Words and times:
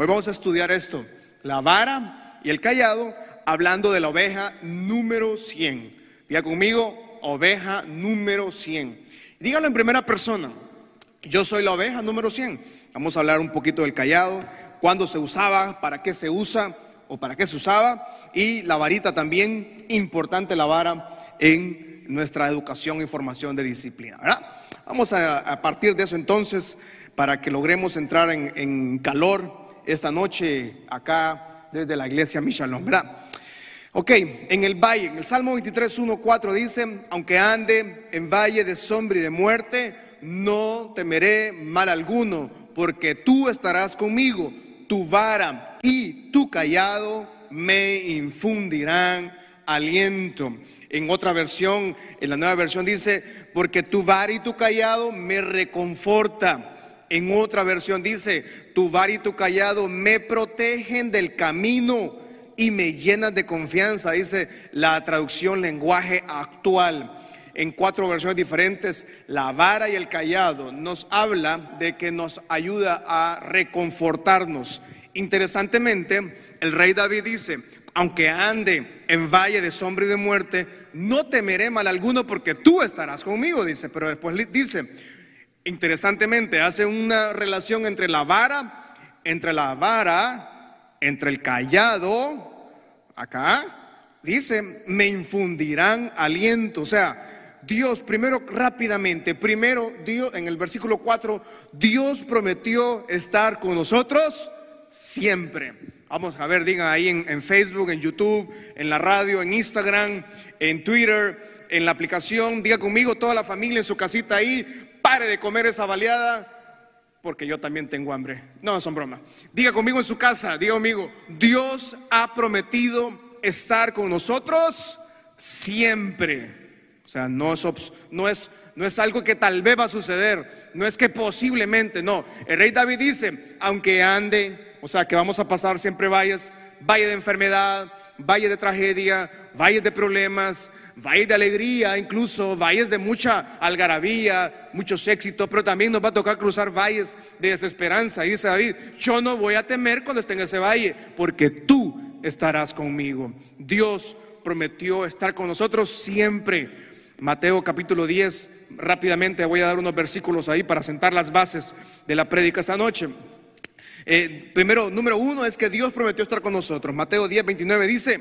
Hoy 0.00 0.06
vamos 0.06 0.28
a 0.28 0.30
estudiar 0.30 0.70
esto, 0.70 1.04
la 1.42 1.60
vara 1.60 2.40
y 2.42 2.48
el 2.48 2.62
callado, 2.62 3.12
hablando 3.44 3.92
de 3.92 4.00
la 4.00 4.08
oveja 4.08 4.50
número 4.62 5.36
100. 5.36 5.94
Diga 6.26 6.42
conmigo, 6.42 7.18
oveja 7.20 7.82
número 7.82 8.50
100. 8.50 8.98
Dígalo 9.40 9.66
en 9.66 9.74
primera 9.74 10.00
persona. 10.00 10.50
Yo 11.20 11.44
soy 11.44 11.62
la 11.62 11.72
oveja 11.72 12.00
número 12.00 12.30
100. 12.30 12.58
Vamos 12.94 13.14
a 13.14 13.20
hablar 13.20 13.40
un 13.40 13.52
poquito 13.52 13.82
del 13.82 13.92
callado, 13.92 14.42
cuándo 14.80 15.06
se 15.06 15.18
usaba, 15.18 15.82
para 15.82 16.02
qué 16.02 16.14
se 16.14 16.30
usa 16.30 16.74
o 17.08 17.18
para 17.18 17.36
qué 17.36 17.46
se 17.46 17.56
usaba. 17.56 18.02
Y 18.32 18.62
la 18.62 18.76
varita 18.76 19.12
también, 19.12 19.84
importante 19.90 20.56
la 20.56 20.64
vara 20.64 21.10
en 21.40 22.04
nuestra 22.08 22.48
educación 22.48 23.02
y 23.02 23.06
formación 23.06 23.54
de 23.54 23.64
disciplina. 23.64 24.16
Vamos 24.86 25.12
a, 25.12 25.60
partir 25.60 25.94
de 25.94 26.04
eso 26.04 26.16
entonces 26.16 27.10
para 27.16 27.42
que 27.42 27.50
logremos 27.50 27.98
entrar 27.98 28.30
en, 28.30 28.98
calor 29.00 29.59
esta 29.86 30.10
noche 30.10 30.72
acá 30.88 31.68
desde 31.72 31.96
la 31.96 32.06
iglesia 32.06 32.40
Michalón, 32.40 32.84
¿verdad? 32.84 33.04
Ok, 33.92 34.10
en 34.12 34.62
el 34.62 34.76
valle, 34.76 35.06
en 35.06 35.18
el 35.18 35.24
Salmo 35.24 35.52
23, 35.54 35.98
1, 35.98 36.16
4 36.18 36.52
dice, 36.52 36.86
aunque 37.10 37.38
ande 37.38 38.08
en 38.12 38.30
valle 38.30 38.62
de 38.62 38.76
sombra 38.76 39.18
y 39.18 39.22
de 39.22 39.30
muerte, 39.30 39.94
no 40.20 40.92
temeré 40.94 41.52
mal 41.52 41.88
alguno, 41.88 42.48
porque 42.74 43.16
tú 43.16 43.48
estarás 43.48 43.96
conmigo, 43.96 44.52
tu 44.88 45.06
vara 45.06 45.78
y 45.82 46.30
tu 46.30 46.48
callado 46.50 47.26
me 47.50 47.96
infundirán 47.96 49.32
aliento. 49.66 50.56
En 50.88 51.10
otra 51.10 51.32
versión, 51.32 51.96
en 52.20 52.30
la 52.30 52.36
nueva 52.36 52.54
versión 52.54 52.84
dice, 52.84 53.22
porque 53.52 53.82
tu 53.82 54.02
vara 54.02 54.32
y 54.32 54.40
tu 54.40 54.56
callado 54.56 55.12
me 55.12 55.40
reconforta. 55.40 56.69
En 57.10 57.36
otra 57.36 57.64
versión 57.64 58.04
dice, 58.04 58.42
tu 58.72 58.88
vara 58.88 59.12
y 59.12 59.18
tu 59.18 59.34
callado 59.34 59.88
me 59.88 60.20
protegen 60.20 61.10
del 61.10 61.34
camino 61.34 62.14
y 62.56 62.70
me 62.70 62.92
llenan 62.92 63.34
de 63.34 63.44
confianza, 63.44 64.12
dice 64.12 64.48
la 64.72 65.02
traducción 65.02 65.60
lenguaje 65.60 66.22
actual. 66.28 67.12
En 67.54 67.72
cuatro 67.72 68.08
versiones 68.08 68.36
diferentes, 68.36 69.22
la 69.26 69.50
vara 69.50 69.88
y 69.88 69.96
el 69.96 70.08
callado 70.08 70.70
nos 70.70 71.08
habla 71.10 71.58
de 71.80 71.96
que 71.96 72.12
nos 72.12 72.42
ayuda 72.48 73.02
a 73.04 73.40
reconfortarnos. 73.40 74.82
Interesantemente, 75.14 76.20
el 76.60 76.70
rey 76.70 76.92
David 76.92 77.24
dice, 77.24 77.58
aunque 77.94 78.28
ande 78.28 78.86
en 79.08 79.28
valle 79.28 79.60
de 79.60 79.72
sombra 79.72 80.04
y 80.04 80.08
de 80.08 80.16
muerte, 80.16 80.66
no 80.92 81.26
temeré 81.26 81.70
mal 81.70 81.88
alguno 81.88 82.24
porque 82.24 82.54
tú 82.54 82.82
estarás 82.82 83.24
conmigo, 83.24 83.64
dice. 83.64 83.88
Pero 83.88 84.08
después 84.08 84.52
dice, 84.52 84.84
interesantemente, 85.64 86.60
hace 86.60 86.86
una 86.86 87.32
relación 87.32 87.86
entre 87.86 88.08
la 88.08 88.24
vara, 88.24 88.62
entre 89.24 89.52
la 89.52 89.74
vara, 89.74 90.96
entre 91.00 91.30
el 91.30 91.42
callado 91.42 92.50
acá, 93.16 93.62
dice, 94.22 94.62
me 94.86 95.06
infundirán 95.06 96.12
aliento. 96.16 96.82
O 96.82 96.86
sea, 96.86 97.16
Dios, 97.62 98.00
primero 98.00 98.42
rápidamente, 98.50 99.34
primero 99.34 99.92
Dios, 100.04 100.34
en 100.34 100.48
el 100.48 100.56
versículo 100.56 100.98
4, 100.98 101.42
Dios 101.72 102.20
prometió 102.20 103.06
estar 103.08 103.60
con 103.60 103.74
nosotros 103.74 104.50
siempre. 104.90 105.72
Vamos 106.08 106.40
a 106.40 106.46
ver, 106.46 106.64
digan 106.64 106.88
ahí 106.88 107.08
en, 107.08 107.24
en, 107.28 107.40
Facebook, 107.40 107.90
en 107.90 108.00
YouTube, 108.00 108.52
en 108.74 108.90
la 108.90 108.98
radio, 108.98 109.42
en 109.42 109.52
Instagram, 109.52 110.24
en 110.58 110.82
Twitter, 110.82 111.38
en 111.68 111.84
la 111.84 111.92
aplicación. 111.92 112.62
Diga 112.62 112.78
conmigo, 112.78 113.14
toda 113.14 113.34
la 113.34 113.44
familia 113.44 113.78
en 113.78 113.84
su 113.84 113.96
casita 113.96 114.36
ahí, 114.36 114.66
pare 115.02 115.26
de 115.26 115.38
comer 115.38 115.66
esa 115.66 115.86
baleada, 115.86 116.46
porque 117.22 117.46
yo 117.46 117.58
también 117.58 117.88
tengo 117.88 118.12
hambre. 118.12 118.42
No, 118.62 118.80
son 118.80 118.94
bromas. 118.94 119.20
Diga 119.52 119.72
conmigo 119.72 119.98
en 119.98 120.04
su 120.04 120.16
casa, 120.16 120.58
diga 120.58 120.74
conmigo, 120.74 121.10
Dios 121.28 121.96
ha 122.10 122.34
prometido 122.34 123.12
estar 123.42 123.92
con 123.92 124.08
nosotros 124.08 124.98
siempre. 125.36 126.60
O 127.04 127.08
sea, 127.08 127.28
no 127.28 127.52
es, 127.54 127.66
no 128.10 128.28
es, 128.28 128.50
no 128.76 128.86
es 128.86 128.98
algo 128.98 129.24
que 129.24 129.34
tal 129.34 129.62
vez 129.62 129.78
va 129.78 129.84
a 129.84 129.88
suceder, 129.88 130.44
no 130.74 130.86
es 130.86 130.96
que 130.96 131.08
posiblemente, 131.08 132.02
no. 132.02 132.24
El 132.46 132.58
rey 132.58 132.70
David 132.70 132.98
dice, 132.98 133.56
aunque 133.60 134.02
ande, 134.02 134.56
o 134.80 134.88
sea, 134.88 135.04
que 135.04 135.16
vamos 135.16 135.38
a 135.38 135.48
pasar 135.48 135.78
siempre 135.78 136.08
valles, 136.08 136.52
valle 136.82 137.06
de 137.06 137.14
enfermedad, 137.14 137.92
valle 138.26 138.48
de 138.48 138.56
tragedia, 138.56 139.30
valles 139.54 139.82
de 139.82 139.90
problemas, 139.90 140.70
valles 140.96 141.28
de 141.28 141.34
alegría, 141.34 141.98
incluso 141.98 142.56
valles 142.56 142.90
de 142.90 142.98
mucha 142.98 143.58
algarabía, 143.60 144.70
muchos 144.72 145.06
éxitos, 145.08 145.48
pero 145.48 145.64
también 145.64 145.92
nos 145.92 146.02
va 146.02 146.08
a 146.08 146.14
tocar 146.14 146.38
cruzar 146.38 146.70
valles 146.70 147.16
de 147.38 147.50
desesperanza. 147.50 148.24
Y 148.24 148.30
dice 148.30 148.48
David, 148.48 148.74
yo 148.98 149.20
no 149.20 149.36
voy 149.36 149.54
a 149.54 149.66
temer 149.66 150.04
cuando 150.04 150.20
esté 150.20 150.34
en 150.34 150.40
ese 150.40 150.58
valle, 150.58 150.94
porque 151.16 151.50
tú 151.50 152.20
estarás 152.22 152.74
conmigo. 152.74 153.32
Dios 153.58 154.16
prometió 154.44 155.04
estar 155.04 155.34
con 155.34 155.48
nosotros 155.48 155.90
siempre. 155.90 156.70
Mateo 157.20 157.62
capítulo 157.62 158.06
10, 158.06 158.76
rápidamente 158.78 159.44
voy 159.44 159.60
a 159.60 159.66
dar 159.66 159.78
unos 159.78 159.94
versículos 159.94 160.48
ahí 160.48 160.62
para 160.62 160.82
sentar 160.82 161.12
las 161.12 161.32
bases 161.32 161.74
de 162.06 162.14
la 162.14 162.28
prédica 162.28 162.60
esta 162.60 162.78
noche. 162.78 163.08
Eh, 164.06 164.50
primero, 164.54 164.90
número 164.90 165.16
uno 165.16 165.44
es 165.44 165.56
que 165.56 165.70
Dios 165.70 165.92
prometió 165.92 166.22
estar 166.22 166.40
con 166.40 166.52
nosotros. 166.52 166.94
Mateo 166.94 167.28
10, 167.28 167.44
29 167.44 167.86
dice, 167.86 168.20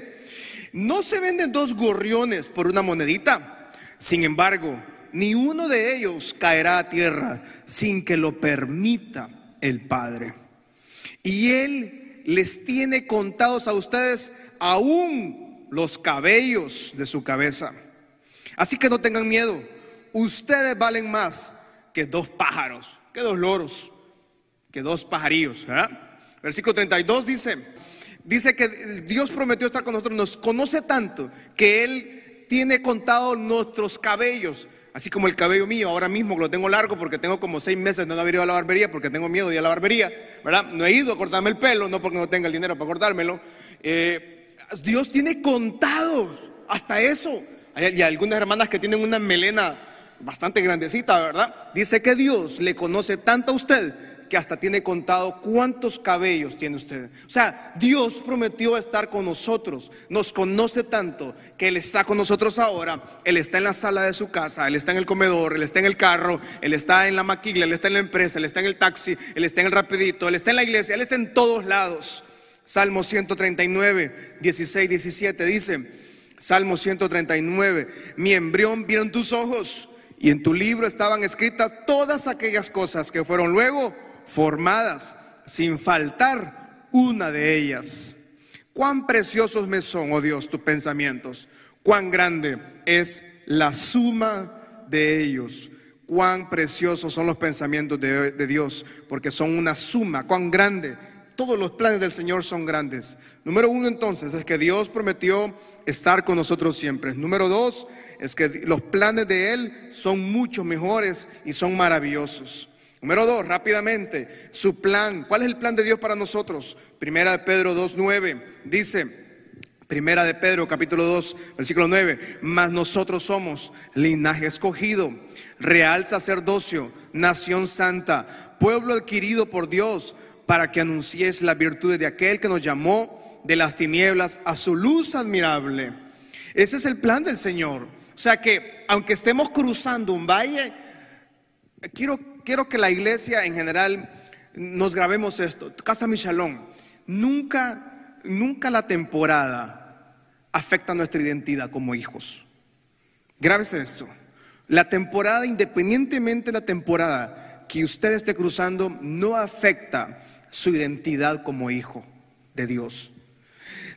no 0.73 1.01
se 1.01 1.19
venden 1.19 1.51
dos 1.51 1.75
gorriones 1.75 2.47
por 2.47 2.67
una 2.67 2.81
monedita. 2.81 3.71
Sin 3.97 4.23
embargo, 4.23 4.81
ni 5.11 5.35
uno 5.35 5.67
de 5.67 5.97
ellos 5.97 6.35
caerá 6.37 6.79
a 6.79 6.89
tierra 6.89 7.41
sin 7.65 8.05
que 8.05 8.17
lo 8.17 8.39
permita 8.39 9.29
el 9.61 9.81
Padre. 9.81 10.33
Y 11.23 11.51
Él 11.51 12.23
les 12.25 12.65
tiene 12.65 13.07
contados 13.07 13.67
a 13.67 13.73
ustedes 13.73 14.53
aún 14.59 15.67
los 15.71 15.97
cabellos 15.97 16.93
de 16.95 17.05
su 17.05 17.23
cabeza. 17.23 17.71
Así 18.55 18.77
que 18.77 18.89
no 18.89 18.99
tengan 18.99 19.27
miedo. 19.27 19.59
Ustedes 20.13 20.77
valen 20.77 21.09
más 21.09 21.53
que 21.93 22.05
dos 22.05 22.29
pájaros, 22.29 22.97
que 23.13 23.21
dos 23.21 23.37
loros, 23.37 23.91
que 24.71 24.81
dos 24.81 25.05
pajarillos. 25.05 25.65
Versículo 26.43 26.73
32 26.73 27.25
dice, 27.25 27.57
dice 28.23 28.55
que 28.55 28.67
Dios 29.07 29.31
prometió 29.31 29.67
estar 29.67 29.83
con 29.83 29.93
nosotros, 29.93 30.17
nos 30.17 30.37
conoce 30.37 30.81
tanto 30.81 31.29
que 31.55 31.83
Él 31.83 32.45
tiene 32.47 32.81
contado 32.81 33.35
nuestros 33.35 33.97
cabellos. 33.97 34.67
Así 34.93 35.09
como 35.09 35.27
el 35.27 35.35
cabello 35.35 35.67
mío, 35.67 35.89
ahora 35.89 36.07
mismo 36.07 36.37
lo 36.37 36.49
tengo 36.49 36.67
largo 36.67 36.97
porque 36.97 37.17
tengo 37.17 37.39
como 37.39 37.59
seis 37.59 37.77
meses 37.77 38.07
de 38.07 38.15
no 38.15 38.19
haber 38.19 38.35
ido 38.35 38.43
a 38.43 38.45
la 38.45 38.53
barbería 38.53 38.91
porque 38.91 39.09
tengo 39.09 39.29
miedo 39.29 39.47
de 39.47 39.55
ir 39.55 39.59
a 39.59 39.61
la 39.61 39.69
barbería, 39.69 40.11
¿verdad? 40.43 40.65
No 40.71 40.85
he 40.85 40.91
ido 40.91 41.13
a 41.13 41.17
cortarme 41.17 41.51
el 41.51 41.57
pelo, 41.57 41.87
no 41.87 42.01
porque 42.01 42.17
no 42.17 42.27
tenga 42.27 42.47
el 42.47 42.53
dinero 42.53 42.75
para 42.75 42.87
cortármelo. 42.87 43.39
Eh, 43.81 44.47
Dios 44.83 45.11
tiene 45.11 45.41
contado 45.41 46.35
hasta 46.69 46.99
eso. 46.99 47.31
Hay, 47.75 48.01
algunas 48.01 48.39
hermanas 48.39 48.67
que 48.67 48.79
tienen 48.79 49.01
una 49.01 49.19
melena 49.19 49.75
bastante 50.21 50.61
grandecita, 50.61 51.19
¿verdad? 51.19 51.53
Dice 51.73 52.01
que 52.01 52.15
Dios 52.15 52.59
le 52.59 52.75
conoce 52.75 53.17
tanto 53.17 53.51
a 53.51 53.55
usted 53.55 53.93
que 54.29 54.37
hasta 54.37 54.57
tiene 54.57 54.83
contado 54.83 55.41
cuántos 55.41 55.97
cabellos 55.97 56.55
tiene 56.55 56.75
usted. 56.75 57.09
O 57.25 57.29
sea, 57.29 57.73
Dios 57.75 58.21
prometió 58.25 58.77
estar 58.77 59.09
con 59.09 59.25
nosotros. 59.25 59.91
Nos 60.09 60.31
conoce 60.31 60.83
tanto 60.83 61.35
que 61.57 61.67
Él 61.67 61.77
está 61.77 62.03
con 62.03 62.17
nosotros 62.17 62.59
ahora. 62.59 63.01
Él 63.25 63.37
está 63.37 63.57
en 63.57 63.63
la 63.65 63.73
sala 63.73 64.03
de 64.03 64.13
su 64.13 64.31
casa, 64.31 64.67
Él 64.67 64.75
está 64.75 64.91
en 64.91 64.99
el 64.99 65.05
comedor, 65.05 65.55
Él 65.55 65.63
está 65.63 65.79
en 65.79 65.85
el 65.85 65.97
carro, 65.97 66.39
Él 66.61 66.73
está 66.73 67.07
en 67.07 67.15
la 67.15 67.23
maquila, 67.23 67.65
Él 67.65 67.73
está 67.73 67.87
en 67.87 67.95
la 67.95 67.99
empresa, 67.99 68.37
Él 68.39 68.45
está 68.45 68.59
en 68.59 68.67
el 68.67 68.77
taxi, 68.77 69.17
Él 69.35 69.43
está 69.43 69.61
en 69.61 69.67
el 69.67 69.73
rapidito, 69.73 70.27
Él 70.27 70.35
está 70.35 70.51
en 70.51 70.57
la 70.57 70.63
iglesia, 70.63 70.95
Él 70.95 71.01
está 71.01 71.15
en 71.15 71.33
todos 71.33 71.65
lados. 71.65 72.23
Salmo 72.63 73.03
139, 73.03 74.37
16, 74.41 74.89
17 74.89 75.45
dice. 75.45 75.79
Salmo 76.37 76.77
139, 76.77 77.87
mi 78.15 78.33
embrión 78.33 78.87
vieron 78.87 79.11
tus 79.11 79.33
ojos 79.33 79.89
y 80.19 80.29
en 80.29 80.41
tu 80.41 80.53
libro 80.53 80.87
estaban 80.87 81.23
escritas 81.23 81.85
todas 81.85 82.27
aquellas 82.27 82.69
cosas 82.69 83.11
que 83.11 83.25
fueron 83.25 83.51
luego 83.51 83.93
formadas, 84.29 85.15
sin 85.45 85.77
faltar 85.77 86.87
una 86.91 87.31
de 87.31 87.57
ellas. 87.57 88.15
Cuán 88.73 89.07
preciosos 89.07 89.67
me 89.67 89.81
son, 89.81 90.11
oh 90.13 90.21
Dios, 90.21 90.49
tus 90.49 90.61
pensamientos. 90.61 91.47
Cuán 91.83 92.11
grande 92.11 92.57
es 92.85 93.43
la 93.47 93.73
suma 93.73 94.49
de 94.89 95.21
ellos. 95.21 95.71
Cuán 96.05 96.49
preciosos 96.49 97.13
son 97.13 97.27
los 97.27 97.37
pensamientos 97.37 97.99
de, 97.99 98.47
Dios, 98.47 98.85
porque 99.07 99.31
son 99.31 99.57
una 99.57 99.75
suma. 99.75 100.25
Cuán 100.25 100.49
grande. 100.49 100.95
Todos 101.35 101.57
los 101.57 101.71
planes 101.71 101.99
del 101.99 102.11
Señor 102.11 102.43
son 102.43 102.65
grandes. 102.65 103.17
Número 103.45 103.69
uno 103.69 103.87
entonces 103.87 104.33
es 104.33 104.43
que 104.43 104.57
Dios 104.57 104.89
prometió 104.89 105.53
estar 105.85 106.25
con 106.25 106.35
nosotros 106.35 106.77
siempre. 106.77 107.13
Número 107.13 107.47
dos 107.47 107.87
es 108.19 108.35
que 108.35 108.49
los 108.65 108.81
planes 108.81 109.27
de 109.27 109.53
Él 109.53 109.73
son 109.91 110.31
mucho 110.31 110.63
mejores 110.63 111.41
y 111.45 111.53
son 111.53 111.77
maravillosos. 111.77 112.68
Número 113.01 113.25
dos, 113.25 113.47
rápidamente, 113.47 114.27
su 114.51 114.81
plan. 114.81 115.23
¿Cuál 115.27 115.41
es 115.41 115.47
el 115.47 115.57
plan 115.57 115.75
de 115.75 115.83
Dios 115.83 115.99
para 115.99 116.15
nosotros? 116.15 116.75
Primera 116.99 117.31
de 117.31 117.39
Pedro 117.39 117.73
2.9 117.73 118.41
dice, 118.65 119.05
Primera 119.87 120.23
de 120.23 120.35
Pedro 120.35 120.67
capítulo 120.67 121.03
2, 121.03 121.35
versículo 121.57 121.87
9, 121.87 122.19
mas 122.41 122.71
nosotros 122.71 123.23
somos 123.23 123.71
linaje 123.95 124.45
escogido, 124.45 125.11
real 125.59 126.05
sacerdocio, 126.05 126.91
nación 127.11 127.67
santa, 127.67 128.57
pueblo 128.59 128.93
adquirido 128.93 129.47
por 129.47 129.67
Dios 129.67 130.13
para 130.45 130.71
que 130.71 130.81
anuncies 130.81 131.41
la 131.41 131.55
virtud 131.55 131.97
de 131.97 132.05
aquel 132.05 132.39
que 132.39 132.47
nos 132.47 132.61
llamó 132.61 133.41
de 133.45 133.55
las 133.55 133.77
tinieblas 133.77 134.41
a 134.45 134.55
su 134.55 134.75
luz 134.75 135.15
admirable. 135.15 135.91
Ese 136.53 136.77
es 136.77 136.85
el 136.85 136.97
plan 136.97 137.23
del 137.23 137.37
Señor. 137.37 137.81
O 137.81 138.21
sea 138.21 138.37
que 138.37 138.85
aunque 138.87 139.13
estemos 139.13 139.49
cruzando 139.49 140.13
un 140.13 140.27
valle, 140.27 140.71
quiero, 141.93 142.19
quiero 142.49 142.67
que 142.67 142.79
la 142.79 142.89
iglesia 142.89 143.45
en 143.45 143.53
general 143.53 144.09
nos 144.55 144.95
grabemos 144.95 145.39
esto. 145.39 145.71
Casa 145.83 146.07
Michalón, 146.07 146.59
nunca, 147.05 148.17
nunca 148.23 148.71
la 148.71 148.87
temporada 148.87 150.15
afecta 150.51 150.95
nuestra 150.95 151.21
identidad 151.21 151.69
como 151.69 151.93
hijos. 151.93 152.47
Grábese 153.39 153.79
esto. 153.79 154.09
La 154.67 154.89
temporada, 154.89 155.45
independientemente 155.45 156.47
de 156.47 156.59
la 156.59 156.65
temporada 156.65 157.67
que 157.69 157.83
usted 157.83 158.13
esté 158.13 158.33
cruzando, 158.33 158.89
no 158.99 159.35
afecta 159.35 160.19
su 160.49 160.71
identidad 160.71 161.43
como 161.43 161.69
hijo 161.69 162.03
de 162.55 162.65
Dios. 162.65 163.11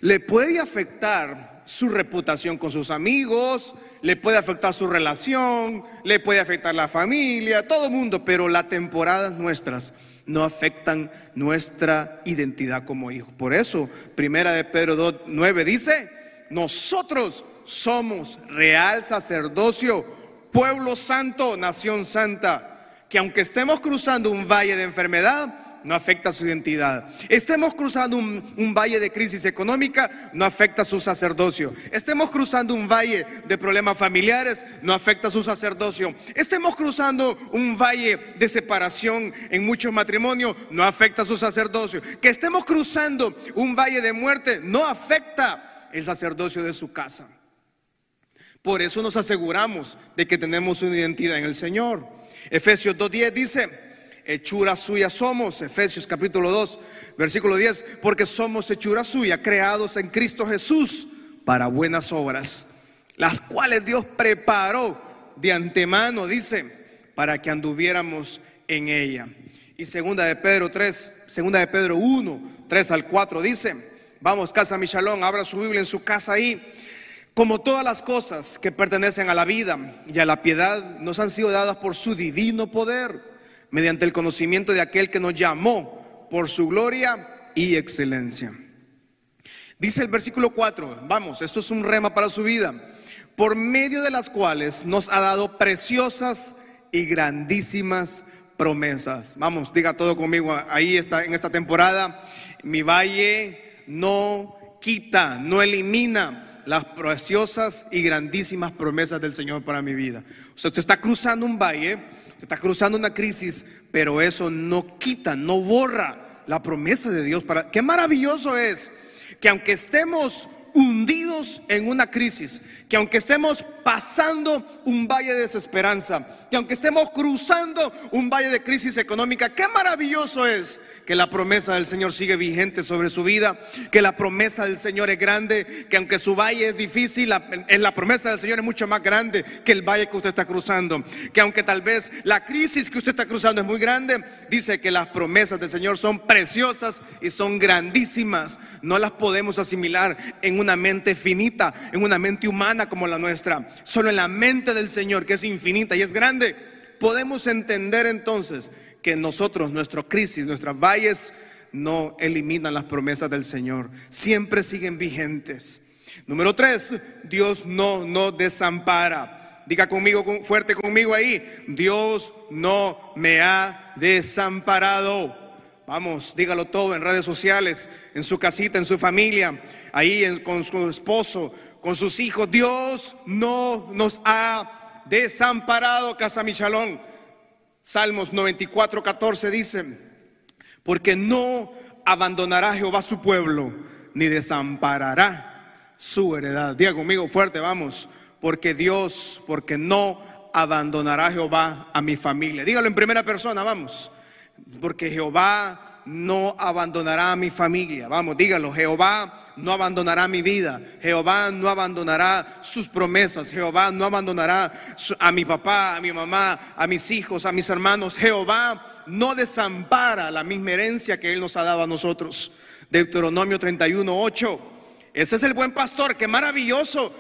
Le 0.03 0.21
puede 0.21 0.61
afectar 0.61 1.52
su 1.65 1.89
reputación 1.89 2.59
con 2.59 2.71
sus 2.73 2.91
amigos, 2.91 3.75
le 4.03 4.17
puede 4.17 4.39
afectar 4.39 4.75
su 4.75 4.87
relación, 4.87 5.85
le 6.05 6.21
puede 6.21 6.41
afectar 6.41 6.75
la 6.75 6.89
familia, 6.89 7.67
todo 7.67 7.87
el 7.87 7.93
mundo, 7.93 8.25
pero 8.25 8.49
las 8.49 8.69
temporadas 8.69 9.35
nuestras 9.35 9.95
no 10.27 10.45
afectan 10.45 11.11
nuestra 11.35 12.21
identidad 12.25 12.85
como 12.85 13.11
hijo. 13.11 13.29
Por 13.37 13.55
eso, 13.55 13.89
primera 14.15 14.53
de 14.53 14.65
Pedro 14.65 14.97
2, 14.97 15.15
9 15.27 15.65
dice, 15.65 16.09
nosotros 16.51 17.45
somos 17.65 18.39
real 18.49 19.05
sacerdocio, 19.05 20.05
pueblo 20.53 20.97
santo, 20.97 21.57
nación 21.57 22.05
santa, 22.05 22.69
que 23.09 23.19
aunque 23.19 23.41
estemos 23.41 23.81
cruzando 23.81 24.31
un 24.31 24.49
valle 24.49 24.77
de 24.77 24.85
enfermedad, 24.85 25.49
no 25.85 25.95
afecta 25.95 26.33
su 26.33 26.47
identidad. 26.47 27.05
Estemos 27.29 27.75
cruzando 27.75 28.17
un, 28.17 28.75
valle 28.75 29.01
de 29.01 29.11
crisis 29.11 29.45
económica, 29.45 30.11
no 30.33 30.45
afecta 30.45 30.85
su 30.85 31.01
sacerdocio. 31.01 31.73
Estemos 31.91 32.31
cruzando 32.31 32.75
un 32.75 32.89
valle 32.89 33.27
de 33.47 33.59
problemas 33.59 33.99
familiares, 33.99 34.65
no 34.83 34.95
afecta 34.95 35.31
su 35.31 35.43
sacerdocio. 35.43 36.15
Estemos 36.35 36.77
cruzando 36.77 37.37
un 37.53 37.77
valle 37.77 38.19
de 38.39 38.49
separación 38.49 39.33
en 39.51 39.67
muchos 39.67 39.93
matrimonios, 39.93 40.57
no 40.71 40.85
afecta 40.85 41.25
su 41.25 41.37
sacerdocio. 41.37 42.01
Que 42.21 42.29
estemos 42.29 42.65
cruzando 42.65 43.35
un 43.55 43.75
valle 43.75 44.01
de 44.01 44.13
muerte, 44.13 44.61
no 44.63 44.85
afecta 44.87 45.89
el 45.93 46.05
sacerdocio 46.05 46.63
de 46.63 46.73
su 46.73 46.93
casa. 46.93 47.27
Por 48.63 48.81
eso 48.81 49.03
nos 49.03 49.17
aseguramos 49.17 49.99
de 50.17 50.27
que 50.27 50.39
tenemos 50.39 50.83
una 50.83 50.97
identidad 50.97 51.39
en 51.39 51.45
el 51.45 51.55
Señor. 51.55 52.07
Efesios 52.51 52.97
2.10 52.97 53.33
dice, 53.33 53.92
hechura 54.25 54.77
suya 54.77 55.11
somos, 55.11 55.63
Efesios 55.63 56.07
capítulo 56.07 56.51
2, 56.51 56.79
versículo 57.19 57.57
10, 57.57 57.99
porque 58.03 58.27
somos 58.27 58.71
hechura 58.71 59.05
suya, 59.05 59.43
creados 59.43 59.97
en 59.97 60.09
Cristo 60.09 60.47
Jesús 60.47 61.07
para 61.45 61.67
buenas 61.67 62.13
obras, 62.13 62.67
las 63.17 63.41
cuales 63.41 63.85
Dios 63.85 64.05
preparó 64.17 64.97
de 65.37 65.53
antemano, 65.53 66.27
dice, 66.27 66.65
para 67.15 67.41
que 67.41 67.51
anduviéramos 67.51 68.41
en 68.69 68.89
ella. 68.89 69.29
Y 69.77 69.87
segunda 69.87 70.25
de 70.25 70.37
Pedro 70.37 70.71
3, 70.71 71.25
segunda 71.29 71.59
de 71.59 71.67
Pedro 71.67 71.97
1, 71.97 72.41
3 72.69 72.91
al 72.93 73.07
4 73.07 73.43
dice, 73.43 73.75
vamos, 74.21 74.53
casa 74.53 74.79
Michalón, 74.79 75.25
abra 75.25 75.45
su 75.45 75.61
Biblia 75.61 75.81
en 75.81 75.87
su 75.87 76.05
casa 76.05 76.35
ahí. 76.35 76.63
Como 77.35 77.61
todas 77.61 77.83
las 77.83 78.03
cosas 78.03 78.59
que 78.59 78.73
pertenecen 78.73 79.31
a 79.31 79.35
la 79.35 79.47
vida 79.47 79.79
y 80.13 80.19
a 80.19 80.27
la 80.27 80.43
piedad 80.43 81.01
nos 81.01 81.19
han 81.19 81.31
sido 81.31 81.51
dadas 81.51 81.77
por 81.77 81.97
su 81.97 82.15
divino 82.15 82.67
poder 82.67 83.32
mediante 83.73 84.05
el 84.05 84.13
conocimiento 84.13 84.73
de 84.73 84.83
aquel 84.83 85.11
que 85.11 85.19
nos 85.19 85.35
llamó 85.35 86.29
por 86.31 86.49
su 86.49 86.69
gloria 86.69 87.17
y 87.57 87.75
excelencia. 87.75 88.53
Dice 89.79 90.03
el 90.03 90.09
versículo 90.09 90.51
4, 90.51 91.07
vamos, 91.09 91.43
esto 91.43 91.59
es 91.59 91.71
un 91.71 91.83
rema 91.83 92.15
para 92.15 92.31
su 92.31 92.45
vida, 92.45 92.73
por 93.35 93.57
medio 93.57 94.03
de 94.03 94.11
las 94.11 94.31
cuales 94.31 94.85
nos 94.85 95.11
ha 95.11 95.21
dado 95.21 95.59
preciosas 95.59 96.57
y 96.93 97.07
grandísimas 97.07 98.25
promesas. 98.59 99.39
Vamos, 99.39 99.73
diga 99.73 99.97
todo 99.97 100.17
conmigo, 100.17 100.55
ahí 100.69 100.97
está 100.97 101.25
en 101.25 101.35
esta 101.35 101.51
temporada, 101.51 102.23
mi 102.63 102.83
valle 102.83 103.59
no 103.87 104.55
quita, 104.83 105.39
no 105.39 105.63
elimina 105.63 106.63
las 106.67 106.85
preciosas 106.85 107.87
y 107.91 108.03
grandísimas 108.03 108.73
promesas 108.73 109.21
del 109.21 109.33
Señor 109.33 109.63
para 109.63 109.81
mi 109.81 109.95
vida. 109.95 110.23
O 110.55 110.59
sea, 110.59 110.69
usted 110.69 110.81
está 110.81 110.99
cruzando 110.99 111.47
un 111.47 111.59
valle 111.59 111.99
está 112.43 112.57
cruzando 112.57 112.99
una 112.99 113.15
crisis, 113.15 113.85
pero 113.93 114.21
eso 114.21 114.51
no 114.51 114.99
quita, 114.99 115.37
no 115.37 115.61
borra 115.61 116.17
la 116.47 116.63
promesa 116.63 117.11
de 117.11 117.23
Dios 117.23 117.45
para 117.45 117.71
qué 117.71 117.83
maravilloso 117.83 118.57
es 118.57 119.37
que 119.41 119.49
aunque 119.49 119.73
estemos 119.73 120.49
hundidos 120.75 121.22
en 121.69 121.89
una 121.89 122.11
crisis, 122.11 122.63
que 122.89 122.97
aunque 122.97 123.19
estemos 123.19 123.65
pasando 123.83 124.63
un 124.85 125.09
valle 125.09 125.33
de 125.33 125.41
desesperanza, 125.43 126.27
que 126.51 126.57
aunque 126.57 126.75
estemos 126.75 127.11
cruzando 127.11 127.93
un 128.11 128.29
valle 128.29 128.51
de 128.51 128.63
crisis 128.63 128.99
económica, 128.99 129.49
qué 129.49 129.65
maravilloso 129.75 130.47
es 130.47 130.81
que 131.07 131.15
la 131.17 131.31
promesa 131.31 131.75
del 131.75 131.87
Señor 131.87 132.13
sigue 132.13 132.37
vigente 132.37 132.83
sobre 132.83 133.11
su 133.11 133.25
vida, 133.25 133.59
que 133.91 134.03
la 134.03 134.17
promesa 134.17 134.65
del 134.65 134.79
Señor 134.79 135.11
es 135.11 135.19
grande, 135.19 135.67
que 135.89 135.97
aunque 135.97 136.19
su 136.19 136.37
valle 136.37 136.69
es 136.69 136.77
difícil, 136.77 137.31
la, 137.31 137.43
la 137.79 137.95
promesa 137.95 138.31
del 138.31 138.39
Señor 138.39 138.59
es 138.59 138.65
mucho 138.65 138.87
más 138.87 139.03
grande 139.03 139.45
que 139.65 139.73
el 139.73 139.83
valle 139.83 140.09
que 140.09 140.17
usted 140.17 140.29
está 140.29 140.45
cruzando, 140.45 141.03
que 141.33 141.41
aunque 141.41 141.63
tal 141.63 141.81
vez 141.81 142.25
la 142.25 142.45
crisis 142.45 142.91
que 142.91 142.99
usted 142.99 143.11
está 143.13 143.27
cruzando 143.27 143.61
es 143.61 143.67
muy 143.67 143.79
grande, 143.79 144.23
dice 144.51 144.81
que 144.81 144.91
las 144.91 145.07
promesas 145.09 145.59
del 145.59 145.71
Señor 145.71 145.97
son 145.97 146.19
preciosas 146.21 147.03
y 147.21 147.31
son 147.31 147.59
grandísimas, 147.59 148.59
no 148.83 148.99
las 148.99 149.13
podemos 149.13 149.59
asimilar 149.59 150.17
en 150.43 150.59
una 150.59 150.77
mente 150.77 151.15
finita, 151.23 151.73
en 151.93 152.03
una 152.03 152.19
mente 152.19 152.49
humana 152.49 152.89
como 152.89 153.07
la 153.07 153.19
nuestra, 153.19 153.67
solo 153.85 154.11
en 154.11 154.17
la 154.17 154.29
mente 154.29 154.75
del 154.75 154.89
Señor 154.89 155.25
que 155.25 155.35
es 155.35 155.45
infinita 155.45 155.97
y 155.97 156.03
es 156.03 156.13
grande, 156.13 156.55
podemos 156.99 157.47
entender 157.47 158.07
entonces 158.07 158.71
que 159.03 159.17
nosotros, 159.17 159.71
nuestra 159.71 160.03
crisis, 160.03 160.47
nuestras 160.47 160.79
valles, 160.79 161.35
no 161.73 162.17
eliminan 162.21 162.75
las 162.75 162.85
promesas 162.85 163.31
del 163.31 163.45
Señor. 163.45 163.91
Siempre 164.09 164.63
siguen 164.63 164.99
vigentes. 164.99 165.93
Número 166.27 166.55
tres, 166.55 166.95
Dios 167.25 167.67
no 167.67 168.05
nos 168.05 168.37
desampara. 168.37 169.63
Diga 169.67 169.89
conmigo, 169.89 170.25
fuerte 170.45 170.75
conmigo 170.75 171.15
ahí. 171.15 171.43
Dios 171.69 172.33
no 172.51 172.97
me 173.17 173.41
ha 173.41 173.95
desamparado. 173.97 175.42
Vamos, 175.87 176.35
dígalo 176.37 176.65
todo 176.65 176.95
en 176.95 177.03
redes 177.03 177.25
sociales, 177.25 178.11
en 178.15 178.23
su 178.23 178.39
casita, 178.39 178.79
en 178.79 178.85
su 178.85 178.99
familia, 178.99 179.61
ahí 179.93 180.41
con 180.45 180.63
su 180.63 180.89
esposo, 180.89 181.53
con 181.81 181.97
sus 181.97 182.21
hijos. 182.21 182.51
Dios 182.51 183.17
no 183.27 183.89
nos 183.93 184.21
ha 184.25 185.03
desamparado, 185.07 186.17
Casa 186.17 186.45
Michalón. 186.45 187.01
Salmos 187.81 188.33
94, 188.33 189.03
14 189.03 189.51
dice, 189.51 189.85
porque 190.85 191.17
no 191.17 191.71
abandonará 192.05 192.75
Jehová 192.75 193.03
su 193.03 193.21
pueblo, 193.21 193.75
ni 194.15 194.27
desamparará 194.27 195.95
su 195.97 196.37
heredad. 196.37 196.77
Diga 196.77 196.95
conmigo 196.95 197.27
fuerte, 197.27 197.59
vamos, 197.59 198.09
porque 198.41 198.73
Dios, 198.73 199.43
porque 199.49 199.79
no 199.79 200.17
abandonará 200.55 201.33
Jehová 201.33 201.91
a 201.93 202.01
mi 202.03 202.15
familia. 202.15 202.65
Dígalo 202.65 202.87
en 202.87 202.95
primera 202.95 203.25
persona, 203.25 203.65
vamos, 203.65 204.13
porque 204.81 205.11
Jehová 205.11 205.79
no 206.05 206.55
abandonará 206.59 207.33
a 207.33 207.37
mi 207.37 207.51
familia. 207.51 208.09
Vamos, 208.09 208.37
dígalo, 208.37 208.73
Jehová 208.73 209.33
no 209.57 209.73
abandonará 209.73 210.27
mi 210.29 210.43
vida. 210.43 210.81
Jehová 211.01 211.51
no 211.53 211.69
abandonará 211.69 212.47
sus 212.63 212.89
promesas. 212.89 213.51
Jehová 213.51 213.91
no 213.93 214.05
abandonará 214.05 214.73
a 215.19 215.33
mi 215.33 215.45
papá, 215.45 215.97
a 215.97 216.01
mi 216.01 216.13
mamá, 216.13 216.59
a 216.77 216.87
mis 216.87 217.11
hijos, 217.11 217.47
a 217.47 217.53
mis 217.53 217.69
hermanos. 217.71 218.17
Jehová 218.17 218.81
no 219.07 219.35
desampara 219.35 220.31
la 220.31 220.45
misma 220.45 220.73
herencia 220.73 221.19
que 221.19 221.33
Él 221.33 221.41
nos 221.41 221.57
ha 221.57 221.63
dado 221.63 221.83
a 221.83 221.87
nosotros. 221.87 222.59
Deuteronomio 222.91 223.59
31, 223.59 224.13
8. 224.15 224.61
Ese 225.15 225.37
es 225.37 225.43
el 225.43 225.55
buen 225.55 225.73
pastor. 225.73 226.17
Qué 226.17 226.27
maravilloso 226.27 227.15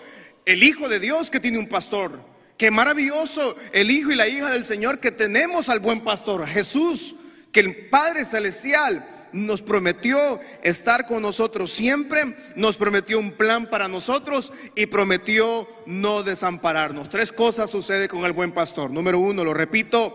el 0.44 0.62
Hijo 0.62 0.88
de 0.88 0.98
Dios 0.98 1.30
que 1.30 1.40
tiene 1.40 1.58
un 1.58 1.68
pastor. 1.68 2.32
Qué 2.58 2.70
maravilloso 2.70 3.56
el 3.72 3.90
Hijo 3.90 4.10
y 4.12 4.16
la 4.16 4.28
hija 4.28 4.50
del 4.50 4.64
Señor 4.64 4.98
que 4.98 5.10
tenemos 5.10 5.68
al 5.68 5.80
buen 5.80 6.00
pastor, 6.00 6.46
Jesús 6.46 7.16
que 7.52 7.60
el 7.60 7.88
Padre 7.88 8.24
Celestial 8.24 9.06
nos 9.32 9.62
prometió 9.62 10.18
estar 10.62 11.06
con 11.06 11.22
nosotros 11.22 11.72
siempre, 11.72 12.22
nos 12.56 12.76
prometió 12.76 13.18
un 13.18 13.32
plan 13.32 13.68
para 13.68 13.88
nosotros 13.88 14.52
y 14.74 14.86
prometió 14.86 15.66
no 15.86 16.22
desampararnos. 16.22 17.08
Tres 17.08 17.32
cosas 17.32 17.70
sucede 17.70 18.08
con 18.08 18.24
el 18.24 18.32
buen 18.32 18.52
pastor. 18.52 18.90
Número 18.90 19.18
uno, 19.18 19.44
lo 19.44 19.54
repito, 19.54 20.14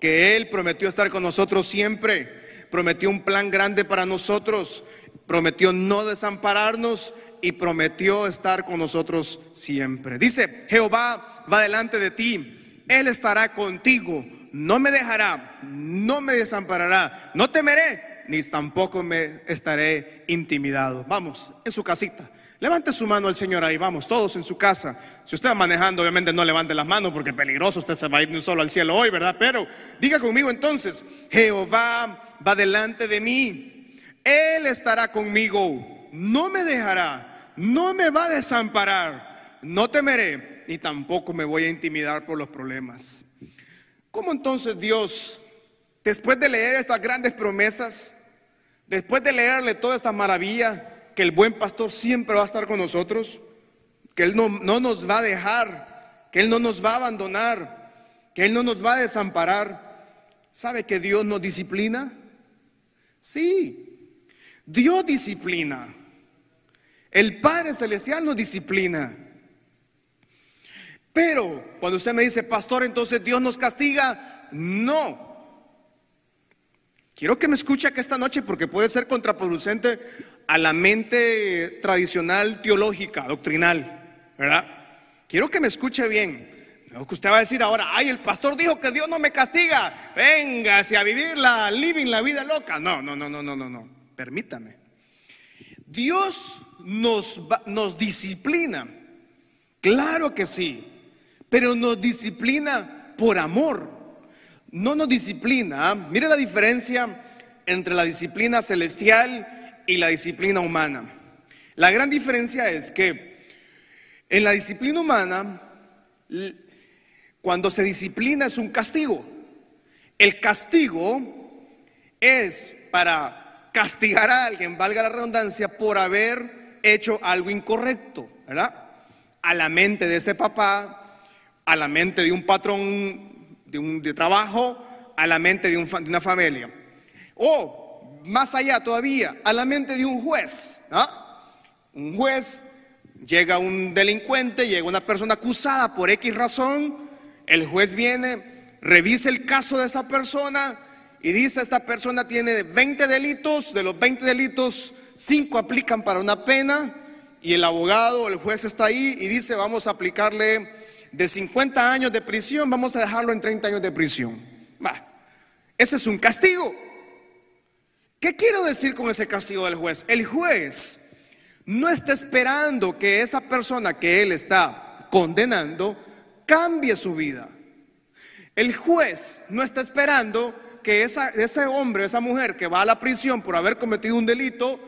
que 0.00 0.36
Él 0.36 0.48
prometió 0.48 0.88
estar 0.88 1.10
con 1.10 1.22
nosotros 1.22 1.66
siempre, 1.66 2.28
prometió 2.70 3.10
un 3.10 3.22
plan 3.22 3.50
grande 3.50 3.84
para 3.84 4.06
nosotros, 4.06 4.84
prometió 5.26 5.72
no 5.72 6.04
desampararnos 6.04 7.14
y 7.42 7.52
prometió 7.52 8.26
estar 8.26 8.64
con 8.64 8.78
nosotros 8.78 9.38
siempre. 9.52 10.18
Dice, 10.18 10.66
Jehová 10.68 11.44
va 11.50 11.62
delante 11.62 11.98
de 11.98 12.10
ti, 12.10 12.84
Él 12.88 13.06
estará 13.06 13.52
contigo 13.52 14.24
no 14.52 14.78
me 14.78 14.90
dejará, 14.90 15.60
no 15.62 16.20
me 16.20 16.34
desamparará, 16.34 17.32
no 17.34 17.50
temeré 17.50 18.10
ni 18.30 18.40
tampoco 18.44 19.02
me 19.02 19.40
estaré 19.48 20.24
intimidado. 20.28 21.04
Vamos, 21.08 21.52
en 21.64 21.72
su 21.72 21.82
casita. 21.82 22.28
Levante 22.60 22.92
su 22.92 23.06
mano 23.06 23.26
al 23.26 23.34
Señor 23.34 23.64
ahí, 23.64 23.76
vamos, 23.76 24.06
todos 24.06 24.36
en 24.36 24.44
su 24.44 24.56
casa. 24.56 24.94
Si 25.26 25.34
usted 25.34 25.48
va 25.48 25.54
manejando, 25.54 26.02
obviamente 26.02 26.32
no 26.32 26.44
levante 26.44 26.74
las 26.74 26.86
manos 26.86 27.12
porque 27.12 27.30
es 27.30 27.36
peligroso, 27.36 27.80
usted 27.80 27.96
se 27.96 28.06
va 28.06 28.18
a 28.18 28.22
ir 28.22 28.42
solo 28.42 28.62
al 28.62 28.70
cielo 28.70 28.94
hoy, 28.94 29.10
¿verdad? 29.10 29.34
Pero 29.38 29.66
diga 29.98 30.20
conmigo 30.20 30.50
entonces, 30.50 31.26
Jehová 31.30 32.22
va 32.46 32.54
delante 32.54 33.08
de 33.08 33.20
mí, 33.20 33.96
Él 34.22 34.66
estará 34.66 35.10
conmigo, 35.10 36.08
no 36.12 36.50
me 36.50 36.62
dejará, 36.62 37.50
no 37.56 37.94
me 37.94 38.10
va 38.10 38.26
a 38.26 38.28
desamparar, 38.28 39.58
no 39.62 39.88
temeré, 39.88 40.64
ni 40.68 40.78
tampoco 40.78 41.32
me 41.32 41.44
voy 41.44 41.64
a 41.64 41.70
intimidar 41.70 42.26
por 42.26 42.38
los 42.38 42.48
problemas. 42.48 43.29
¿Cómo 44.10 44.32
entonces 44.32 44.78
Dios, 44.80 45.40
después 46.02 46.38
de 46.40 46.48
leer 46.48 46.76
estas 46.80 47.00
grandes 47.00 47.32
promesas, 47.32 48.16
después 48.86 49.22
de 49.22 49.32
leerle 49.32 49.74
toda 49.74 49.96
esta 49.96 50.12
maravilla, 50.12 51.12
que 51.14 51.22
el 51.22 51.30
buen 51.30 51.52
pastor 51.52 51.90
siempre 51.90 52.34
va 52.34 52.42
a 52.42 52.46
estar 52.46 52.66
con 52.66 52.78
nosotros, 52.78 53.40
que 54.14 54.24
Él 54.24 54.34
no, 54.34 54.48
no 54.48 54.80
nos 54.80 55.08
va 55.08 55.18
a 55.18 55.22
dejar, 55.22 56.28
que 56.32 56.40
Él 56.40 56.50
no 56.50 56.58
nos 56.58 56.84
va 56.84 56.92
a 56.92 56.96
abandonar, 56.96 57.92
que 58.34 58.44
Él 58.46 58.52
no 58.52 58.62
nos 58.62 58.84
va 58.84 58.94
a 58.94 59.00
desamparar. 59.00 59.90
¿Sabe 60.50 60.84
que 60.84 60.98
Dios 60.98 61.24
nos 61.24 61.40
disciplina? 61.40 62.12
Sí, 63.18 64.18
Dios 64.66 65.06
disciplina. 65.06 65.86
El 67.10 67.40
Padre 67.40 67.74
Celestial 67.74 68.24
nos 68.24 68.36
disciplina. 68.36 69.14
Pero 71.12 71.62
cuando 71.80 71.96
usted 71.96 72.12
me 72.12 72.22
dice, 72.22 72.44
pastor, 72.44 72.84
entonces 72.84 73.24
Dios 73.24 73.40
nos 73.40 73.58
castiga, 73.58 74.48
no. 74.52 75.30
Quiero 77.14 77.38
que 77.38 77.48
me 77.48 77.54
escuche 77.54 77.92
que 77.92 78.00
esta 78.00 78.16
noche 78.16 78.42
porque 78.42 78.66
puede 78.66 78.88
ser 78.88 79.06
contraproducente 79.06 79.98
a 80.46 80.56
la 80.58 80.72
mente 80.72 81.78
tradicional 81.82 82.62
teológica, 82.62 83.24
doctrinal, 83.24 84.32
¿verdad? 84.38 84.66
Quiero 85.28 85.50
que 85.50 85.60
me 85.60 85.68
escuche 85.68 86.08
bien. 86.08 86.48
No 86.90 87.06
que 87.06 87.14
usted 87.14 87.30
va 87.30 87.36
a 87.36 87.40
decir 87.40 87.62
ahora, 87.62 87.88
ay, 87.92 88.08
el 88.08 88.18
pastor 88.18 88.56
dijo 88.56 88.80
que 88.80 88.90
Dios 88.90 89.08
no 89.08 89.18
me 89.18 89.30
castiga. 89.30 89.94
Véngase 90.16 90.96
a 90.96 91.04
vivir 91.04 91.38
la 91.38 91.70
living, 91.70 92.06
la 92.06 92.20
vida 92.20 92.42
loca. 92.44 92.80
No, 92.80 93.00
no, 93.00 93.14
no, 93.14 93.28
no, 93.28 93.42
no, 93.42 93.54
no, 93.54 93.68
no. 93.68 93.88
Permítame. 94.16 94.76
Dios 95.86 96.78
nos 96.86 97.98
disciplina. 97.98 98.88
Claro 99.80 100.34
que 100.34 100.46
sí. 100.46 100.89
Pero 101.50 101.74
nos 101.74 102.00
disciplina 102.00 103.14
por 103.18 103.38
amor. 103.38 103.86
No 104.70 104.94
nos 104.94 105.08
disciplina. 105.08 105.94
Mire 105.94 106.28
la 106.28 106.36
diferencia 106.36 107.08
entre 107.66 107.94
la 107.94 108.04
disciplina 108.04 108.62
celestial 108.62 109.46
y 109.86 109.98
la 109.98 110.08
disciplina 110.08 110.60
humana. 110.60 111.04
La 111.74 111.90
gran 111.90 112.08
diferencia 112.08 112.70
es 112.70 112.90
que 112.90 113.36
en 114.28 114.44
la 114.44 114.52
disciplina 114.52 115.00
humana, 115.00 115.60
cuando 117.40 117.70
se 117.70 117.82
disciplina 117.82 118.46
es 118.46 118.58
un 118.58 118.70
castigo. 118.70 119.24
El 120.18 120.38
castigo 120.38 121.20
es 122.20 122.88
para 122.90 123.70
castigar 123.72 124.30
a 124.30 124.46
alguien, 124.46 124.76
valga 124.76 125.02
la 125.02 125.08
redundancia, 125.08 125.68
por 125.68 125.98
haber 125.98 126.38
hecho 126.82 127.18
algo 127.22 127.50
incorrecto, 127.50 128.28
¿verdad? 128.46 128.72
A 129.42 129.54
la 129.54 129.68
mente 129.68 130.06
de 130.06 130.16
ese 130.16 130.34
papá, 130.34 130.99
a 131.70 131.76
la 131.76 131.86
mente 131.86 132.22
de 132.22 132.32
un 132.32 132.42
patrón 132.42 132.80
de, 133.66 133.78
un, 133.78 134.02
de 134.02 134.12
trabajo, 134.12 134.76
a 135.16 135.26
la 135.28 135.38
mente 135.38 135.70
de, 135.70 135.76
un, 135.78 135.84
de 135.84 136.08
una 136.08 136.20
familia. 136.20 136.68
O 137.36 138.20
más 138.26 138.56
allá 138.56 138.82
todavía, 138.82 139.32
a 139.44 139.52
la 139.52 139.64
mente 139.64 139.96
de 139.96 140.04
un 140.04 140.20
juez. 140.20 140.86
Un 141.94 142.16
juez 142.16 142.62
llega 143.24 143.58
un 143.58 143.94
delincuente, 143.94 144.66
llega 144.66 144.88
una 144.88 145.00
persona 145.00 145.34
acusada 145.34 145.94
por 145.94 146.10
X 146.10 146.34
razón, 146.34 146.92
el 147.46 147.64
juez 147.66 147.94
viene, 147.94 148.42
revisa 148.80 149.28
el 149.28 149.46
caso 149.46 149.78
de 149.78 149.86
esa 149.86 150.08
persona 150.08 150.76
y 151.22 151.30
dice, 151.30 151.62
esta 151.62 151.86
persona 151.86 152.26
tiene 152.26 152.64
20 152.64 153.06
delitos, 153.06 153.74
de 153.74 153.84
los 153.84 153.96
20 153.96 154.24
delitos, 154.24 154.92
5 155.14 155.56
aplican 155.56 156.02
para 156.02 156.18
una 156.18 156.44
pena 156.44 156.92
y 157.42 157.54
el 157.54 157.62
abogado, 157.62 158.26
el 158.26 158.36
juez 158.36 158.64
está 158.64 158.86
ahí 158.86 159.16
y 159.20 159.28
dice, 159.28 159.54
vamos 159.54 159.86
a 159.86 159.90
aplicarle 159.90 160.79
de 161.12 161.28
50 161.28 161.92
años 161.92 162.12
de 162.12 162.20
prisión, 162.20 162.68
vamos 162.70 162.94
a 162.96 163.00
dejarlo 163.00 163.32
en 163.32 163.40
30 163.40 163.68
años 163.68 163.82
de 163.82 163.92
prisión. 163.92 164.36
ese 165.76 165.96
es 165.96 166.06
un 166.06 166.18
castigo. 166.18 166.74
¿Qué 168.20 168.36
quiero 168.36 168.64
decir 168.64 168.94
con 168.94 169.08
ese 169.08 169.26
castigo 169.26 169.64
del 169.64 169.74
juez? 169.74 170.04
El 170.08 170.26
juez 170.26 171.30
no 171.64 171.88
está 171.88 172.12
esperando 172.12 172.98
que 172.98 173.22
esa 173.22 173.40
persona 173.40 173.94
que 173.94 174.22
él 174.22 174.32
está 174.32 175.06
condenando 175.10 175.96
cambie 176.46 176.96
su 176.96 177.14
vida. 177.14 177.48
El 178.56 178.74
juez 178.76 179.46
no 179.50 179.62
está 179.62 179.80
esperando 179.80 180.54
que 180.82 181.02
ese 181.02 181.66
hombre, 181.66 182.04
esa 182.04 182.20
mujer 182.20 182.56
que 182.56 182.66
va 182.66 182.82
a 182.82 182.86
la 182.86 183.00
prisión 183.00 183.40
por 183.40 183.56
haber 183.56 183.78
cometido 183.78 184.16
un 184.16 184.26
delito, 184.26 184.78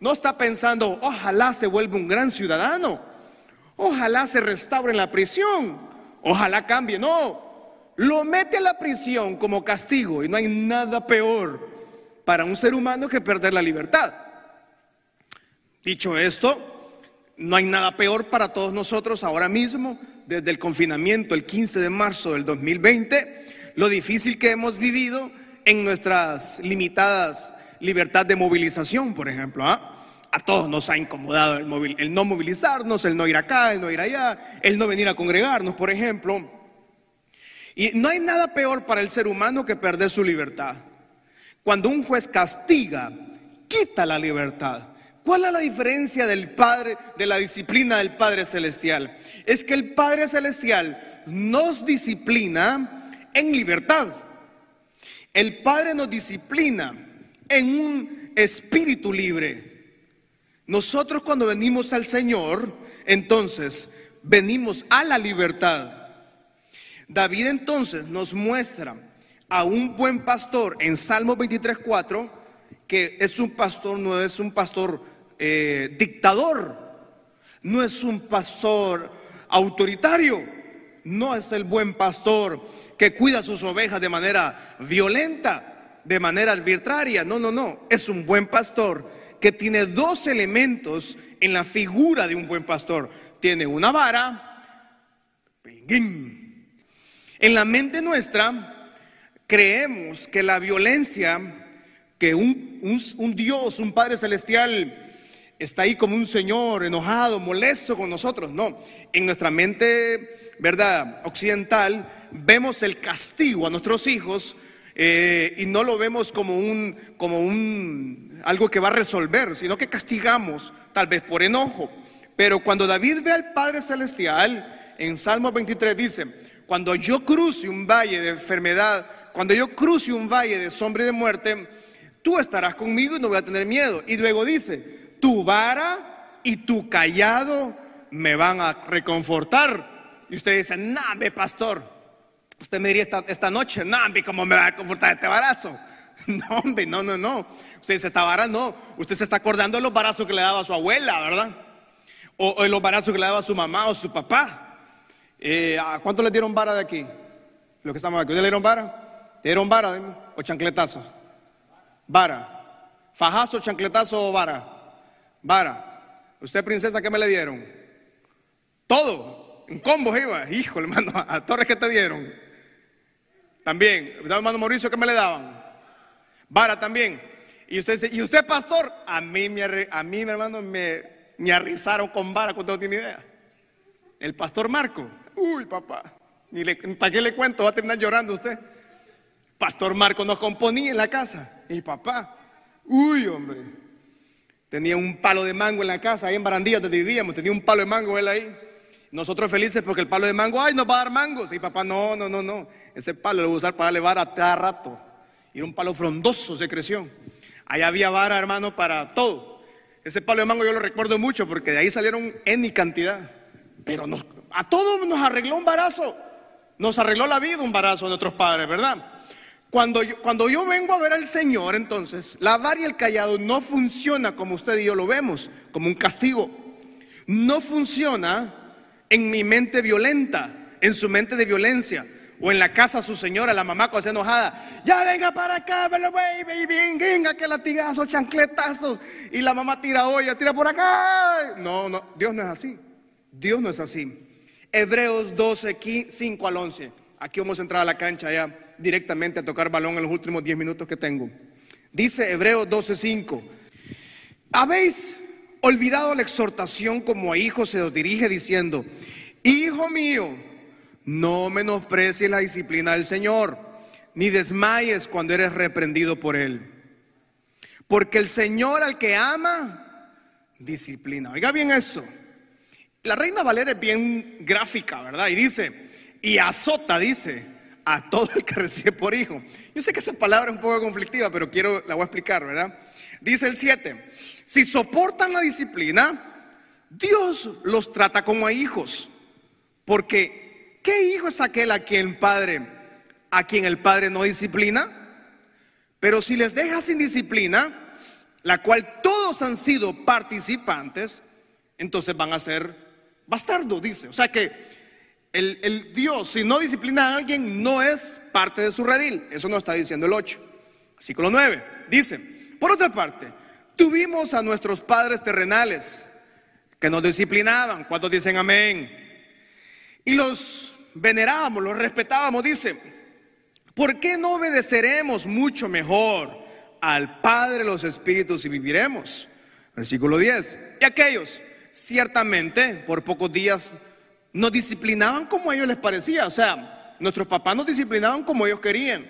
no 0.00 0.12
está 0.12 0.36
pensando, 0.36 0.98
ojalá 1.02 1.54
se 1.54 1.66
vuelva 1.66 1.96
un 1.96 2.08
gran 2.08 2.30
ciudadano, 2.30 3.00
ojalá 3.82 4.26
se 4.26 4.40
restaure 4.40 4.92
en 4.92 4.96
la 4.96 5.10
prisión, 5.10 5.78
ojalá 6.22 6.66
cambie. 6.66 6.98
No, 6.98 7.40
lo 7.96 8.24
mete 8.24 8.58
a 8.58 8.62
la 8.62 8.78
prisión 8.78 9.36
como 9.36 9.64
castigo 9.64 10.22
y 10.22 10.28
no 10.28 10.36
hay 10.36 10.48
nada 10.48 11.06
peor 11.06 11.68
para 12.24 12.44
un 12.44 12.56
ser 12.56 12.74
humano 12.74 13.08
que 13.08 13.20
perder 13.20 13.52
la 13.52 13.62
libertad. 13.62 14.12
Dicho 15.82 16.16
esto, 16.16 16.56
no 17.36 17.56
hay 17.56 17.64
nada 17.64 17.96
peor 17.96 18.26
para 18.26 18.52
todos 18.52 18.72
nosotros 18.72 19.24
ahora 19.24 19.48
mismo, 19.48 19.98
desde 20.26 20.50
el 20.50 20.60
confinamiento 20.60 21.34
el 21.34 21.44
15 21.44 21.80
de 21.80 21.90
marzo 21.90 22.34
del 22.34 22.44
2020, 22.44 23.72
lo 23.74 23.88
difícil 23.88 24.38
que 24.38 24.52
hemos 24.52 24.78
vivido 24.78 25.28
en 25.64 25.84
nuestras 25.84 26.60
limitadas 26.60 27.54
libertad 27.80 28.24
de 28.24 28.36
movilización, 28.36 29.12
por 29.14 29.28
ejemplo. 29.28 29.66
¿ah? 29.66 29.92
A 30.32 30.40
todos 30.40 30.68
nos 30.68 30.88
ha 30.90 30.96
incomodado 30.96 31.58
el, 31.58 31.96
el 31.98 32.12
no 32.12 32.24
movilizarnos, 32.24 33.04
el 33.04 33.16
no 33.16 33.26
ir 33.26 33.36
acá, 33.36 33.72
el 33.72 33.80
no 33.80 33.90
ir 33.90 34.00
allá, 34.00 34.38
el 34.62 34.78
no 34.78 34.86
venir 34.86 35.08
a 35.08 35.14
congregarnos, 35.14 35.74
por 35.74 35.90
ejemplo. 35.90 36.38
Y 37.74 37.90
no 37.94 38.08
hay 38.08 38.18
nada 38.18 38.52
peor 38.52 38.84
para 38.84 39.00
el 39.00 39.10
ser 39.10 39.26
humano 39.26 39.64
que 39.64 39.76
perder 39.76 40.10
su 40.10 40.24
libertad. 40.24 40.76
Cuando 41.62 41.88
un 41.88 42.02
juez 42.02 42.28
castiga, 42.28 43.10
quita 43.68 44.04
la 44.04 44.18
libertad. 44.18 44.82
¿Cuál 45.24 45.44
es 45.44 45.52
la 45.52 45.60
diferencia 45.60 46.26
del 46.26 46.50
Padre, 46.50 46.96
de 47.16 47.26
la 47.26 47.36
disciplina 47.36 47.98
del 47.98 48.10
Padre 48.10 48.44
Celestial? 48.44 49.14
Es 49.46 49.62
que 49.62 49.74
el 49.74 49.94
Padre 49.94 50.26
Celestial 50.26 51.00
nos 51.26 51.86
disciplina 51.86 53.10
en 53.34 53.52
libertad. 53.52 54.08
El 55.32 55.58
Padre 55.58 55.94
nos 55.94 56.10
disciplina 56.10 56.92
en 57.48 57.80
un 57.80 58.32
espíritu 58.34 59.12
libre. 59.12 59.71
Nosotros 60.72 61.22
cuando 61.22 61.44
venimos 61.44 61.92
al 61.92 62.06
Señor, 62.06 62.66
entonces 63.04 64.20
venimos 64.22 64.86
a 64.88 65.04
la 65.04 65.18
libertad. 65.18 65.92
David 67.08 67.48
entonces 67.48 68.06
nos 68.06 68.32
muestra 68.32 68.96
a 69.50 69.64
un 69.64 69.98
buen 69.98 70.20
pastor 70.20 70.74
en 70.80 70.96
Salmo 70.96 71.36
23.4, 71.36 72.26
que 72.86 73.18
es 73.20 73.38
un 73.38 73.50
pastor, 73.50 73.98
no 73.98 74.18
es 74.18 74.40
un 74.40 74.50
pastor 74.50 74.98
eh, 75.38 75.94
dictador, 75.98 76.74
no 77.60 77.82
es 77.82 78.02
un 78.02 78.18
pastor 78.28 79.10
autoritario, 79.50 80.42
no 81.04 81.36
es 81.36 81.52
el 81.52 81.64
buen 81.64 81.92
pastor 81.92 82.58
que 82.96 83.12
cuida 83.12 83.42
sus 83.42 83.62
ovejas 83.62 84.00
de 84.00 84.08
manera 84.08 84.76
violenta, 84.78 86.00
de 86.02 86.18
manera 86.18 86.52
arbitraria, 86.52 87.26
no, 87.26 87.38
no, 87.38 87.52
no, 87.52 87.78
es 87.90 88.08
un 88.08 88.24
buen 88.24 88.46
pastor 88.46 89.04
que 89.42 89.50
tiene 89.50 89.86
dos 89.86 90.28
elementos 90.28 91.18
en 91.40 91.52
la 91.52 91.64
figura 91.64 92.28
de 92.28 92.36
un 92.36 92.46
buen 92.46 92.62
pastor. 92.62 93.10
Tiene 93.40 93.66
una 93.66 93.90
vara, 93.90 94.48
En 95.64 97.54
la 97.54 97.64
mente 97.64 98.00
nuestra 98.02 98.94
creemos 99.48 100.28
que 100.28 100.44
la 100.44 100.60
violencia, 100.60 101.40
que 102.18 102.36
un, 102.36 102.80
Dios, 103.34 103.80
un 103.80 103.92
Padre 103.92 104.16
Celestial, 104.16 104.96
está 105.58 105.82
ahí 105.82 105.96
como 105.96 106.14
un 106.14 106.26
Señor 106.26 106.84
enojado, 106.84 107.40
molesto 107.40 107.96
con 107.96 108.08
nosotros. 108.08 108.52
No, 108.52 108.78
en 109.12 109.26
nuestra 109.26 109.50
mente, 109.50 110.54
¿verdad? 110.60 111.20
Occidental, 111.26 112.08
vemos 112.30 112.84
el 112.84 113.00
castigo 113.00 113.66
a 113.66 113.70
nuestros 113.70 114.06
hijos 114.06 114.54
eh, 114.94 115.54
y 115.58 115.66
no 115.66 115.82
lo 115.82 115.98
vemos 115.98 116.30
como 116.30 116.56
un, 116.56 116.96
como 117.16 117.40
un, 117.40 118.31
algo 118.44 118.68
que 118.68 118.80
va 118.80 118.88
a 118.88 118.92
resolver, 118.92 119.56
sino 119.56 119.76
que 119.76 119.88
castigamos, 119.88 120.72
tal 120.92 121.06
vez 121.06 121.22
por 121.22 121.42
enojo. 121.42 121.90
Pero 122.36 122.60
cuando 122.60 122.86
David 122.86 123.22
ve 123.22 123.32
al 123.32 123.52
Padre 123.52 123.80
Celestial, 123.80 124.94
en 124.98 125.18
Salmo 125.18 125.52
23 125.52 125.96
dice, 125.96 126.24
cuando 126.66 126.94
yo 126.94 127.24
cruce 127.24 127.68
un 127.68 127.86
valle 127.86 128.20
de 128.20 128.30
enfermedad, 128.30 129.04
cuando 129.32 129.54
yo 129.54 129.68
cruce 129.68 130.12
un 130.12 130.28
valle 130.28 130.58
de 130.58 130.70
sombra 130.70 131.02
y 131.02 131.06
de 131.06 131.12
muerte, 131.12 131.68
tú 132.22 132.38
estarás 132.38 132.74
conmigo 132.74 133.16
y 133.16 133.20
no 133.20 133.28
voy 133.28 133.38
a 133.38 133.44
tener 133.44 133.66
miedo. 133.66 134.02
Y 134.06 134.16
luego 134.16 134.44
dice, 134.44 134.78
tu 135.20 135.44
vara 135.44 135.98
y 136.42 136.58
tu 136.58 136.88
callado 136.88 137.76
me 138.10 138.36
van 138.36 138.60
a 138.60 138.72
reconfortar. 138.88 140.24
Y 140.28 140.36
usted 140.36 140.56
dice, 140.56 140.76
nambe, 140.76 141.30
pastor. 141.30 141.82
Usted 142.58 142.78
me 142.78 142.88
diría 142.88 143.06
esta, 143.26 143.50
noche, 143.50 143.84
nambe, 143.84 144.22
¿cómo 144.22 144.46
me 144.46 144.54
va 144.54 144.66
a 144.66 144.70
reconfortar 144.70 145.14
este 145.14 145.26
barazo? 145.26 145.76
No, 146.28 146.46
hombre, 146.58 146.86
no, 146.86 147.02
no, 147.02 147.18
no. 147.18 147.44
Usted 147.82 147.94
dice, 147.94 148.06
esta 148.06 148.22
vara 148.22 148.46
no. 148.46 148.72
Usted 148.96 149.16
se 149.16 149.24
está 149.24 149.36
acordando 149.36 149.76
de 149.76 149.82
los 149.82 149.92
barazos 149.92 150.24
que 150.24 150.32
le 150.32 150.40
daba 150.40 150.60
a 150.60 150.64
su 150.64 150.72
abuela, 150.72 151.18
¿verdad? 151.20 151.50
O, 152.36 152.64
los 152.68 152.80
barazos 152.80 153.12
que 153.12 153.18
le 153.18 153.26
daba 153.26 153.40
a 153.40 153.42
su 153.42 153.56
mamá 153.56 153.88
o 153.88 153.94
su 153.94 154.12
papá. 154.12 154.78
Eh, 155.40 155.76
¿A 155.80 155.98
cuánto 155.98 156.22
le 156.22 156.30
dieron 156.30 156.54
vara 156.54 156.74
de 156.74 156.80
aquí? 156.80 157.04
Los 157.82 157.92
que 157.92 157.96
estamos 157.96 158.22
aquí. 158.22 158.34
¿Le 158.34 158.40
dieron 158.40 158.62
vara? 158.62 158.84
¿Le 159.42 159.50
dieron 159.50 159.68
vara 159.68 160.32
o 160.36 160.42
chancletazo? 160.42 161.02
Vara. 162.06 162.48
¿Fajazo, 163.14 163.58
chancletazo 163.58 164.28
o 164.28 164.32
vara? 164.32 164.64
Vara. 165.42 166.36
¿Usted, 166.40 166.64
princesa, 166.64 167.02
qué 167.02 167.10
me 167.10 167.18
le 167.18 167.26
dieron? 167.26 167.64
Todo. 168.86 169.64
En 169.66 169.80
combo 169.80 170.16
iba. 170.16 170.48
Híjole, 170.48 170.86
hermano, 170.86 171.10
a 171.14 171.44
Torres 171.44 171.66
que 171.66 171.74
te 171.74 171.88
dieron. 171.88 172.32
También. 173.64 174.20
Hermano 174.24 174.56
Mauricio, 174.56 174.88
¿qué 174.88 174.96
me 174.96 175.06
le 175.06 175.14
daban? 175.14 175.60
Vara 176.48 176.78
también. 176.78 177.31
Y 177.72 177.78
usted 177.78 177.94
dice, 177.94 178.10
¿y 178.12 178.20
usted, 178.20 178.44
pastor? 178.44 178.92
A 179.06 179.22
mí, 179.22 179.46
a 179.90 180.02
mí 180.02 180.24
mi 180.26 180.30
hermano, 180.30 180.60
me, 180.60 181.02
me 181.38 181.52
arrizaron 181.52 182.06
con 182.08 182.34
vara, 182.34 182.52
cuando 182.52 182.74
no 182.74 182.78
tiene 182.78 182.96
idea. 182.96 183.18
El 184.20 184.34
pastor 184.34 184.68
Marco. 184.68 185.08
Uy, 185.36 185.64
papá. 185.64 186.02
¿Para 186.98 187.10
qué 187.10 187.22
le 187.22 187.32
cuento? 187.34 187.62
Va 187.62 187.70
a 187.70 187.74
terminar 187.74 187.96
llorando 187.96 188.34
usted. 188.34 188.58
Pastor 189.56 189.94
Marco 189.94 190.22
nos 190.22 190.38
componía 190.38 190.90
en 190.90 190.98
la 190.98 191.08
casa. 191.08 191.64
Y 191.70 191.80
papá, 191.80 192.36
uy, 192.84 193.26
hombre. 193.28 193.58
Tenía 194.68 194.98
un 194.98 195.16
palo 195.16 195.42
de 195.42 195.54
mango 195.54 195.80
en 195.80 195.88
la 195.88 195.98
casa, 195.98 196.26
ahí 196.26 196.34
en 196.34 196.44
Barandilla 196.44 196.78
donde 196.78 196.98
vivíamos. 196.98 197.34
Tenía 197.34 197.52
un 197.52 197.62
palo 197.62 197.80
de 197.80 197.86
mango 197.86 198.18
él 198.18 198.28
ahí. 198.28 198.54
Nosotros 199.12 199.50
felices 199.50 199.82
porque 199.82 200.02
el 200.02 200.08
palo 200.08 200.26
de 200.26 200.34
mango, 200.34 200.60
ay, 200.60 200.74
nos 200.74 200.86
va 200.86 200.96
a 200.96 201.04
dar 201.04 201.10
mangos. 201.10 201.50
Y 201.54 201.58
papá, 201.58 201.84
no, 201.84 202.16
no, 202.16 202.28
no, 202.28 202.42
no. 202.42 202.68
Ese 202.94 203.14
palo 203.14 203.40
lo 203.40 203.48
voy 203.48 203.54
a 203.54 203.56
usar 203.56 203.72
para 203.72 203.86
darle 203.86 204.00
vara 204.00 204.20
a 204.20 204.34
cada 204.34 204.56
rato. 204.56 205.00
Y 205.54 205.58
era 205.58 205.66
un 205.66 205.74
palo 205.74 205.94
frondoso, 205.94 206.54
se 206.54 206.68
creció. 206.68 207.06
Ahí 207.72 207.80
había 207.80 208.10
vara, 208.10 208.38
hermano, 208.38 208.76
para 208.76 209.14
todo. 209.14 209.64
Ese 210.04 210.20
palo 210.20 210.42
de 210.42 210.44
mango 210.44 210.62
yo 210.62 210.74
lo 210.74 210.78
recuerdo 210.78 211.18
mucho 211.18 211.48
porque 211.48 211.70
de 211.70 211.78
ahí 211.78 211.90
salieron 211.90 212.30
en 212.44 212.60
mi 212.60 212.70
cantidad. 212.70 213.18
Pero 213.82 214.04
a 214.50 214.68
todos 214.68 215.08
nos 215.08 215.18
arregló 215.20 215.56
un 215.56 215.64
barazo. 215.64 216.14
Nos 216.76 216.98
arregló 216.98 217.26
la 217.26 217.40
vida 217.40 217.62
un 217.62 217.72
barazo 217.72 218.04
a 218.04 218.08
nuestros 218.10 218.34
padres, 218.34 218.68
¿verdad? 218.68 219.02
Cuando 219.70 220.02
yo, 220.02 220.20
cuando 220.20 220.50
yo 220.50 220.66
vengo 220.66 220.92
a 220.92 220.98
ver 220.98 221.14
al 221.14 221.26
Señor, 221.26 221.74
entonces, 221.74 222.36
la 222.40 222.58
vara 222.58 222.78
y 222.78 222.84
el 222.84 222.94
callado 222.94 223.38
no 223.38 223.62
funciona 223.62 224.32
como 224.32 224.54
usted 224.54 224.76
y 224.76 224.84
yo 224.84 224.94
lo 224.94 225.06
vemos, 225.06 225.48
como 225.70 225.86
un 225.86 225.94
castigo. 225.94 226.50
No 227.26 227.62
funciona 227.62 228.52
en 229.08 229.30
mi 229.30 229.44
mente 229.44 229.80
violenta, 229.80 230.50
en 230.82 230.92
su 230.92 231.08
mente 231.08 231.36
de 231.36 231.46
violencia. 231.46 232.04
O 232.42 232.50
en 232.50 232.58
la 232.58 232.74
casa 232.74 233.00
su 233.00 233.14
señora, 233.14 233.54
la 233.54 233.62
mamá 233.62 233.88
cuando 233.88 234.08
está 234.08 234.10
enojada, 234.10 234.82
ya 234.84 235.04
venga 235.04 235.30
para 235.30 235.54
acá, 235.54 235.88
venga, 235.88 236.10
venga, 236.10 237.34
que 237.34 237.46
latigazo, 237.46 238.04
chancletazo. 238.04 238.98
Y 239.30 239.42
la 239.42 239.54
mamá 239.54 239.80
tira 239.80 240.08
olla, 240.08 240.36
tira 240.36 240.52
por 240.52 240.66
acá. 240.66 241.54
No, 241.58 241.88
no, 241.88 242.02
Dios 242.16 242.34
no 242.34 242.42
es 242.42 242.48
así. 242.48 242.76
Dios 243.30 243.60
no 243.60 243.70
es 243.70 243.78
así. 243.78 244.28
Hebreos 244.72 245.36
12, 245.36 246.06
5 246.10 246.48
al 246.48 246.56
11. 246.56 246.90
Aquí 247.20 247.38
vamos 247.38 247.60
a 247.60 247.62
entrar 247.62 247.82
a 247.82 247.84
la 247.84 247.96
cancha 247.96 248.32
ya 248.32 248.52
directamente 248.76 249.38
a 249.38 249.44
tocar 249.44 249.68
balón 249.68 249.96
en 249.96 250.02
los 250.02 250.10
últimos 250.10 250.42
10 250.42 250.56
minutos 250.56 250.88
que 250.88 250.96
tengo. 250.96 251.30
Dice 251.92 252.32
Hebreos 252.32 252.68
12, 252.68 252.96
5. 252.96 253.42
Habéis 254.54 255.16
olvidado 255.60 256.14
la 256.16 256.22
exhortación 256.22 257.02
como 257.02 257.32
a 257.32 257.38
hijos 257.38 257.70
se 257.70 257.80
os 257.82 257.94
dirige 257.94 258.28
diciendo, 258.28 258.84
Hijo 259.44 259.88
mío, 259.90 260.28
no 261.04 261.50
menosprecies 261.50 262.30
la 262.30 262.38
disciplina 262.38 262.92
del 262.92 263.04
Señor, 263.04 263.56
ni 264.14 264.30
desmayes 264.30 265.08
cuando 265.08 265.34
eres 265.34 265.52
reprendido 265.52 266.16
por 266.16 266.36
Él. 266.36 266.60
Porque 267.88 268.18
el 268.18 268.28
Señor 268.28 268.82
al 268.82 268.98
que 268.98 269.16
ama, 269.16 269.82
disciplina. 270.58 271.30
Oiga 271.32 271.52
bien 271.52 271.70
esto. 271.70 272.04
La 273.02 273.16
Reina 273.16 273.42
Valera 273.42 273.72
es 273.72 273.80
bien 273.80 274.38
gráfica, 274.40 275.02
¿verdad? 275.02 275.28
Y 275.28 275.34
dice, 275.34 275.72
y 276.22 276.38
azota, 276.38 276.98
dice, 276.98 277.44
a 277.84 278.08
todo 278.10 278.30
el 278.36 278.44
que 278.44 278.54
recibe 278.54 278.92
por 278.92 279.14
hijo. 279.14 279.42
Yo 279.74 279.82
sé 279.82 279.92
que 279.92 279.98
esa 279.98 280.12
palabra 280.12 280.50
es 280.50 280.56
un 280.56 280.62
poco 280.62 280.80
conflictiva, 280.80 281.30
pero 281.30 281.50
quiero, 281.50 281.82
la 281.86 281.94
voy 281.94 282.02
a 282.02 282.04
explicar, 282.04 282.44
¿verdad? 282.44 282.76
Dice 283.20 283.46
el 283.46 283.56
7, 283.56 283.96
si 284.44 284.64
soportan 284.64 285.32
la 285.32 285.40
disciplina, 285.40 286.12
Dios 286.90 287.60
los 287.64 287.92
trata 287.92 288.24
como 288.24 288.46
a 288.46 288.52
hijos. 288.52 289.08
Porque, 289.84 290.41
¿qué 290.82 291.14
hijo 291.14 291.28
es 291.28 291.40
aquel 291.40 291.70
a 291.70 291.78
quien 291.78 292.18
padre, 292.18 292.66
a 293.30 293.46
quien 293.46 293.64
el 293.64 293.78
padre 293.78 294.10
no 294.10 294.22
disciplina? 294.22 294.86
Pero 296.00 296.20
si 296.20 296.36
les 296.36 296.54
deja 296.54 296.80
sin 296.80 296.98
disciplina, 296.98 297.66
la 298.42 298.58
cual 298.62 298.86
todos 299.02 299.40
han 299.42 299.56
sido 299.56 299.94
participantes, 300.04 301.22
entonces 301.78 302.16
van 302.16 302.32
a 302.32 302.40
ser 302.40 302.74
bastardo, 303.26 303.80
dice. 303.80 304.08
O 304.08 304.12
sea 304.12 304.28
que 304.28 304.50
el, 305.32 305.92
Dios, 305.94 306.28
si 306.28 306.44
no 306.44 306.58
disciplina 306.58 307.08
a 307.08 307.16
alguien, 307.16 307.62
no 307.62 307.80
es 307.82 308.20
parte 308.32 308.62
de 308.62 308.72
su 308.72 308.84
redil. 308.84 309.22
Eso 309.30 309.48
nos 309.48 309.58
está 309.58 309.74
diciendo 309.74 310.06
el 310.06 310.12
8. 310.12 310.38
Versículo 310.96 311.30
9. 311.30 311.62
Dice, 311.88 312.18
por 312.60 312.72
otra 312.72 312.92
parte, 312.92 313.32
tuvimos 313.76 314.34
a 314.34 314.42
nuestros 314.42 314.80
padres 314.80 315.22
terrenales 315.24 316.08
que 316.78 316.90
nos 316.90 317.02
disciplinaban. 317.02 317.84
¿Cuántos 317.84 318.10
dicen 318.10 318.36
amén? 318.36 319.01
Y 320.04 320.14
los 320.14 320.90
venerábamos, 320.94 321.62
los 321.62 321.76
respetábamos. 321.76 322.42
Dice, 322.42 322.76
¿por 323.74 324.00
qué 324.00 324.18
no 324.18 324.34
obedeceremos 324.34 325.26
mucho 325.26 325.68
mejor 325.68 326.30
al 326.80 327.20
Padre 327.20 327.58
de 327.58 327.64
los 327.64 327.84
Espíritus 327.84 328.44
y 328.44 328.48
viviremos? 328.48 329.28
Versículo 329.74 330.18
10. 330.18 330.78
Y 330.80 330.84
aquellos 330.84 331.40
ciertamente 331.72 332.84
por 332.86 333.02
pocos 333.02 333.32
días 333.32 333.70
nos 334.32 334.52
disciplinaban 334.52 335.26
como 335.26 335.50
a 335.50 335.54
ellos 335.54 335.68
les 335.68 335.78
parecía. 335.78 336.26
O 336.26 336.30
sea, 336.30 336.94
nuestros 336.98 337.26
papás 337.26 337.56
nos 337.56 337.66
disciplinaban 337.66 338.24
como 338.24 338.46
ellos 338.46 338.60
querían, 338.60 339.04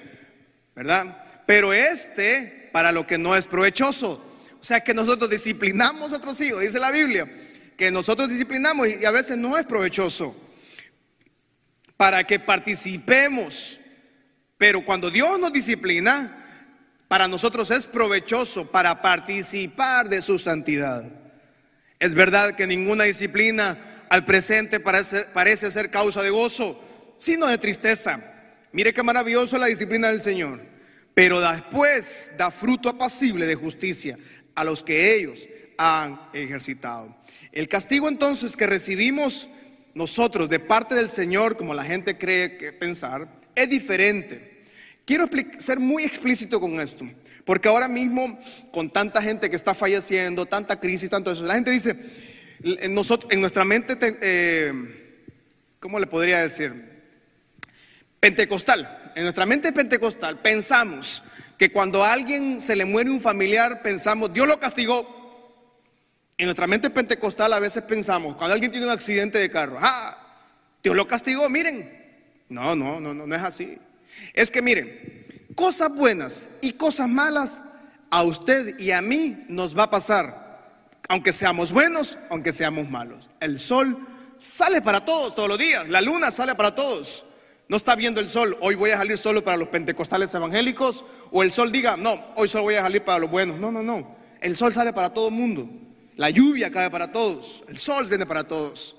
¿verdad? 0.75 1.05
Pero 1.47 1.73
este, 1.73 2.71
para 2.73 2.93
lo 2.93 3.07
que 3.07 3.19
no 3.19 3.37
es 3.37 3.47
provechoso. 3.47 4.29
O 4.61 4.65
sea, 4.65 4.81
que 4.81 4.95
nosotros 4.95 5.29
disciplinamos 5.29 6.13
a 6.13 6.17
otros 6.17 6.41
hijos, 6.41 6.61
dice 6.61 6.79
la 6.79 6.93
Biblia, 6.93 7.29
que 7.77 7.91
nosotros 7.91 8.29
disciplinamos 8.29 8.89
y 8.89 9.05
a 9.05 9.11
veces 9.11 9.37
no 9.37 9.59
es 9.59 9.65
provechoso. 9.65 10.35
Para 12.03 12.25
que 12.25 12.41
participemos. 12.41 13.79
Pero 14.59 14.85
cuando 14.85 15.09
Dios 15.09 15.38
nos 15.38 15.53
disciplina, 15.53 16.37
para 17.07 17.29
nosotros 17.29 17.71
es 17.71 17.87
provechoso 17.87 18.69
para 18.73 19.01
participar 19.01 20.09
de 20.09 20.21
su 20.21 20.37
santidad. 20.37 21.01
Es 22.01 22.17
verdad 22.17 22.57
que 22.57 22.67
ninguna 22.67 23.05
disciplina 23.05 23.79
al 24.09 24.25
presente 24.25 24.81
parece, 24.81 25.71
ser 25.71 25.91
causa 25.93 26.23
de 26.23 26.31
gozo, 26.31 26.77
sino 27.21 27.47
de 27.47 27.57
tristeza. 27.59 28.21
Mire 28.73 28.93
qué 28.93 29.05
maravilloso 29.05 29.57
la 29.57 29.67
disciplina 29.67 30.09
del 30.09 30.23
Señor. 30.23 30.61
Pero 31.15 31.41
después 31.41 32.33
da 32.37 32.51
fruto 32.51 32.88
apacible 32.88 33.47
de 33.47 33.55
justicia 33.55 34.19
a 34.57 34.65
los 34.65 34.83
que 34.83 35.15
ellos 35.15 35.38
han 35.79 36.21
ejercitado. 36.33 37.17
El 37.53 37.69
castigo 37.69 38.09
entonces 38.09 38.57
que 38.57 38.67
recibimos 38.67 39.47
nosotros 39.95 40.49
de 40.49 40.59
parte 40.59 40.95
del 40.95 41.09
Señor, 41.09 41.57
como 41.57 41.75
la 41.75 41.85
gente 41.85 42.17
cree 42.17 42.57
que 42.57 42.73
pensar, 42.73 43.27
es 43.55 43.69
diferente. 43.69 44.65
Quiero 45.05 45.29
ser 45.59 45.79
muy 45.79 46.05
explícito 46.05 46.61
con 46.61 46.81
esto. 46.81 47.05
Porque 47.45 47.69
ahora 47.69 47.89
mismo, 47.89 48.23
con 48.71 48.91
tanta 48.91 49.21
gente 49.21 49.51
que 49.51 49.57
está 49.57 49.75
falleciendo, 49.75 50.47
tanta 50.47 50.79
crisis, 50.79 51.11
tanto 51.11 51.33
eso, 51.33 51.43
la 51.43 51.55
gente 51.55 51.71
dice, 51.71 51.97
en, 52.63 52.95
nosotros, 52.95 53.33
en 53.33 53.41
nuestra 53.41 53.65
mente, 53.65 53.97
eh, 54.01 54.73
¿cómo 55.81 55.99
le 55.99 56.07
podría 56.07 56.41
decir? 56.41 56.73
Pentecostal. 58.21 59.13
En 59.17 59.25
nuestra 59.25 59.45
mente 59.45 59.73
pentecostal 59.73 60.39
pensamos 60.39 61.23
que 61.59 61.71
cuando 61.71 62.05
a 62.05 62.13
alguien 62.13 62.61
se 62.61 62.77
le 62.77 62.85
muere 62.85 63.11
un 63.11 63.21
familiar, 63.21 63.83
pensamos, 63.83 64.33
Dios 64.33 64.47
lo 64.47 64.59
castigó. 64.61 65.22
En 66.43 66.47
nuestra 66.47 66.67
mente 66.67 66.91
pentecostal 66.91 67.53
a 67.53 67.61
veces 67.61 67.85
pensamos, 67.85 68.37
cuando 68.37 68.55
alguien 68.55 68.73
tiene 68.73 68.85
un 68.85 68.91
accidente 68.91 69.39
de 69.39 69.49
carro, 69.49 69.79
ah, 69.81 70.19
Dios 70.83 70.97
lo 70.97 71.07
castigó, 71.07 71.49
miren. 71.49 71.89
No, 72.49 72.75
no, 72.75 72.99
no, 72.99 73.15
no, 73.15 73.29
no 73.29 73.37
es 73.37 73.43
así. 73.43 73.79
Es 74.35 74.51
que 74.51 74.61
miren, 74.61 74.91
cosas 75.55 75.95
buenas 75.95 76.59
y 76.61 76.73
cosas 76.73 77.09
malas 77.09 77.63
a 78.11 78.25
usted 78.25 78.77
y 78.81 78.91
a 78.91 79.01
mí 79.03 79.45
nos 79.51 79.79
va 79.79 79.85
a 79.85 79.91
pasar, 79.91 80.35
aunque 81.09 81.33
seamos 81.33 81.71
buenos, 81.71 82.19
aunque 82.29 82.53
seamos 82.53 82.91
malos. 82.91 83.31
El 83.39 83.61
sol 83.61 83.97
sale 84.37 84.83
para 84.83 85.05
todos 85.05 85.37
todos 85.37 85.49
los 85.49 85.59
días, 85.59 85.89
la 85.91 86.01
luna 86.01 86.33
sale 86.33 86.57
para 86.57 86.75
todos. 86.75 87.25
no 87.69 87.77
está 87.77 87.95
viendo 87.95 88.19
el 88.19 88.29
sol, 88.29 88.59
hoy 88.61 88.75
voy 88.75 88.91
a 88.91 88.97
salir 88.97 89.17
solo 89.17 89.45
para 89.45 89.57
los 89.57 89.69
pentecostales 89.69 90.35
evangélicos, 90.35 91.05
o 91.31 91.45
el 91.45 91.53
sol 91.53 91.71
diga, 91.71 91.97
no, 91.97 92.13
hoy 92.35 92.49
solo 92.49 92.65
voy 92.65 92.75
a 92.75 92.83
salir 92.83 93.03
para 93.03 93.21
los 93.21 93.31
buenos. 93.31 93.61
No, 93.61 93.71
no, 93.71 93.85
no. 93.85 94.17
El 94.41 94.57
sol 94.57 94.73
sale 94.73 94.93
para 94.93 95.15
todo 95.15 95.29
el 95.29 95.35
mundo. 95.35 95.69
La 96.16 96.31
lluvia 96.31 96.70
cae 96.70 96.90
para 96.90 97.11
todos. 97.11 97.64
El 97.68 97.79
sol 97.79 98.07
viene 98.07 98.27
para 98.27 98.44
todos. 98.44 98.96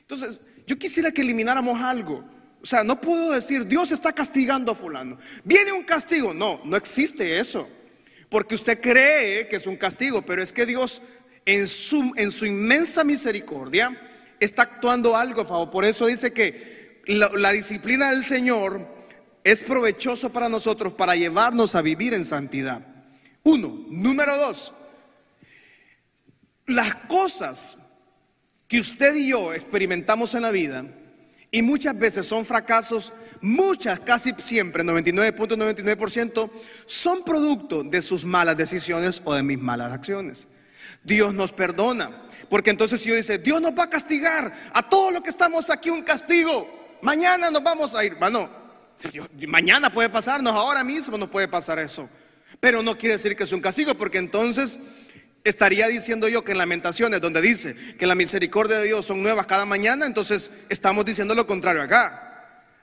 Entonces, 0.00 0.40
yo 0.66 0.78
quisiera 0.78 1.12
que 1.12 1.22
elimináramos 1.22 1.80
algo. 1.80 2.24
O 2.62 2.66
sea, 2.66 2.82
no 2.82 3.00
puedo 3.00 3.32
decir, 3.32 3.66
Dios 3.66 3.92
está 3.92 4.12
castigando 4.12 4.72
a 4.72 4.74
fulano. 4.74 5.18
Viene 5.44 5.72
un 5.72 5.82
castigo. 5.82 6.32
No, 6.32 6.60
no 6.64 6.76
existe 6.76 7.38
eso. 7.38 7.68
Porque 8.30 8.54
usted 8.54 8.80
cree 8.80 9.46
que 9.48 9.56
es 9.56 9.66
un 9.66 9.76
castigo, 9.76 10.22
pero 10.22 10.42
es 10.42 10.52
que 10.52 10.64
Dios 10.66 11.02
en 11.44 11.68
su, 11.68 12.12
en 12.16 12.30
su 12.30 12.46
inmensa 12.46 13.04
misericordia 13.04 13.94
está 14.40 14.62
actuando 14.62 15.16
algo 15.16 15.44
favor. 15.44 15.70
Por 15.70 15.84
eso 15.84 16.06
dice 16.06 16.32
que 16.32 17.02
la, 17.06 17.28
la 17.36 17.52
disciplina 17.52 18.10
del 18.10 18.24
Señor 18.24 18.80
es 19.44 19.62
provechoso 19.62 20.32
para 20.32 20.48
nosotros 20.48 20.94
para 20.94 21.14
llevarnos 21.14 21.74
a 21.74 21.82
vivir 21.82 22.14
en 22.14 22.24
santidad. 22.24 22.80
Uno. 23.42 23.84
Número 23.90 24.34
dos. 24.38 24.83
Las 26.66 26.94
cosas 26.94 27.78
que 28.68 28.80
usted 28.80 29.14
y 29.16 29.28
yo 29.28 29.52
experimentamos 29.52 30.34
en 30.34 30.42
la 30.42 30.50
vida 30.50 30.84
y 31.50 31.62
muchas 31.62 31.96
veces 31.96 32.26
son 32.26 32.44
fracasos, 32.44 33.12
muchas, 33.40 34.00
casi 34.00 34.32
siempre, 34.38 34.82
99.99%, 34.82 36.50
son 36.86 37.22
producto 37.22 37.84
de 37.84 38.02
sus 38.02 38.24
malas 38.24 38.56
decisiones 38.56 39.22
o 39.24 39.34
de 39.34 39.44
mis 39.44 39.60
malas 39.60 39.92
acciones. 39.92 40.48
Dios 41.04 41.34
nos 41.34 41.52
perdona, 41.52 42.10
porque 42.48 42.70
entonces 42.70 43.00
si 43.00 43.10
yo 43.10 43.14
dice, 43.14 43.38
Dios 43.38 43.60
nos 43.60 43.78
va 43.78 43.84
a 43.84 43.90
castigar 43.90 44.52
a 44.72 44.88
todo 44.88 45.12
lo 45.12 45.22
que 45.22 45.30
estamos 45.30 45.70
aquí 45.70 45.90
un 45.90 46.02
castigo, 46.02 46.98
mañana 47.02 47.50
nos 47.50 47.62
vamos 47.62 47.94
a 47.94 48.04
ir, 48.04 48.16
bueno, 48.16 48.48
mañana 49.46 49.90
puede 49.90 50.08
pasarnos, 50.08 50.52
ahora 50.54 50.82
mismo 50.82 51.16
nos 51.18 51.28
puede 51.28 51.46
pasar 51.46 51.78
eso, 51.78 52.08
pero 52.58 52.82
no 52.82 52.98
quiere 52.98 53.14
decir 53.14 53.36
que 53.36 53.44
es 53.44 53.52
un 53.52 53.60
castigo, 53.60 53.94
porque 53.94 54.18
entonces 54.18 55.03
estaría 55.44 55.86
diciendo 55.88 56.26
yo 56.26 56.42
que 56.42 56.52
en 56.52 56.58
Lamentaciones, 56.58 57.20
donde 57.20 57.42
dice 57.42 57.76
que 57.98 58.06
la 58.06 58.14
misericordia 58.14 58.78
de 58.78 58.86
Dios 58.86 59.04
son 59.04 59.22
nuevas 59.22 59.46
cada 59.46 59.66
mañana, 59.66 60.06
entonces 60.06 60.62
estamos 60.70 61.04
diciendo 61.04 61.34
lo 61.34 61.46
contrario 61.46 61.82
acá. 61.82 62.20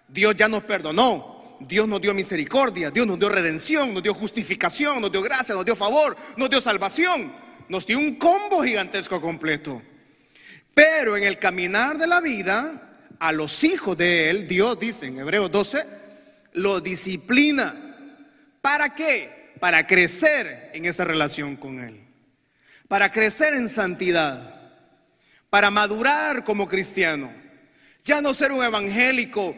Dios 0.07 0.35
ya 0.35 0.47
nos 0.47 0.63
perdonó, 0.63 1.57
Dios 1.61 1.87
nos 1.87 1.99
dio 1.99 2.13
misericordia, 2.13 2.91
Dios 2.91 3.07
nos 3.07 3.17
dio 3.17 3.29
redención, 3.29 3.93
nos 3.93 4.03
dio 4.03 4.13
justificación, 4.13 5.01
nos 5.01 5.11
dio 5.11 5.23
gracia, 5.23 5.55
nos 5.55 5.65
dio 5.65 5.75
favor, 5.75 6.15
nos 6.37 6.49
dio 6.49 6.61
salvación, 6.61 7.31
nos 7.67 7.85
dio 7.87 7.97
un 7.97 8.15
combo 8.15 8.63
gigantesco 8.63 9.19
completo. 9.19 9.81
Pero 10.75 11.17
en 11.17 11.23
el 11.23 11.39
caminar 11.39 11.97
de 11.97 12.07
la 12.07 12.21
vida, 12.21 12.89
a 13.19 13.31
los 13.31 13.63
hijos 13.63 13.97
de 13.97 14.29
Él, 14.29 14.47
Dios 14.47 14.79
dice 14.79 15.07
en 15.07 15.19
Hebreos 15.19 15.51
12, 15.51 15.83
lo 16.53 16.79
disciplina. 16.79 17.73
¿Para 18.61 18.93
qué? 18.93 19.51
Para 19.59 19.87
crecer 19.87 20.71
en 20.73 20.85
esa 20.85 21.05
relación 21.05 21.55
con 21.55 21.79
Él 21.79 22.10
para 22.91 23.09
crecer 23.09 23.53
en 23.53 23.69
santidad, 23.69 24.37
para 25.49 25.71
madurar 25.71 26.43
como 26.43 26.67
cristiano, 26.67 27.31
ya 28.03 28.19
no 28.19 28.33
ser 28.33 28.51
un 28.51 28.61
evangélico 28.61 29.55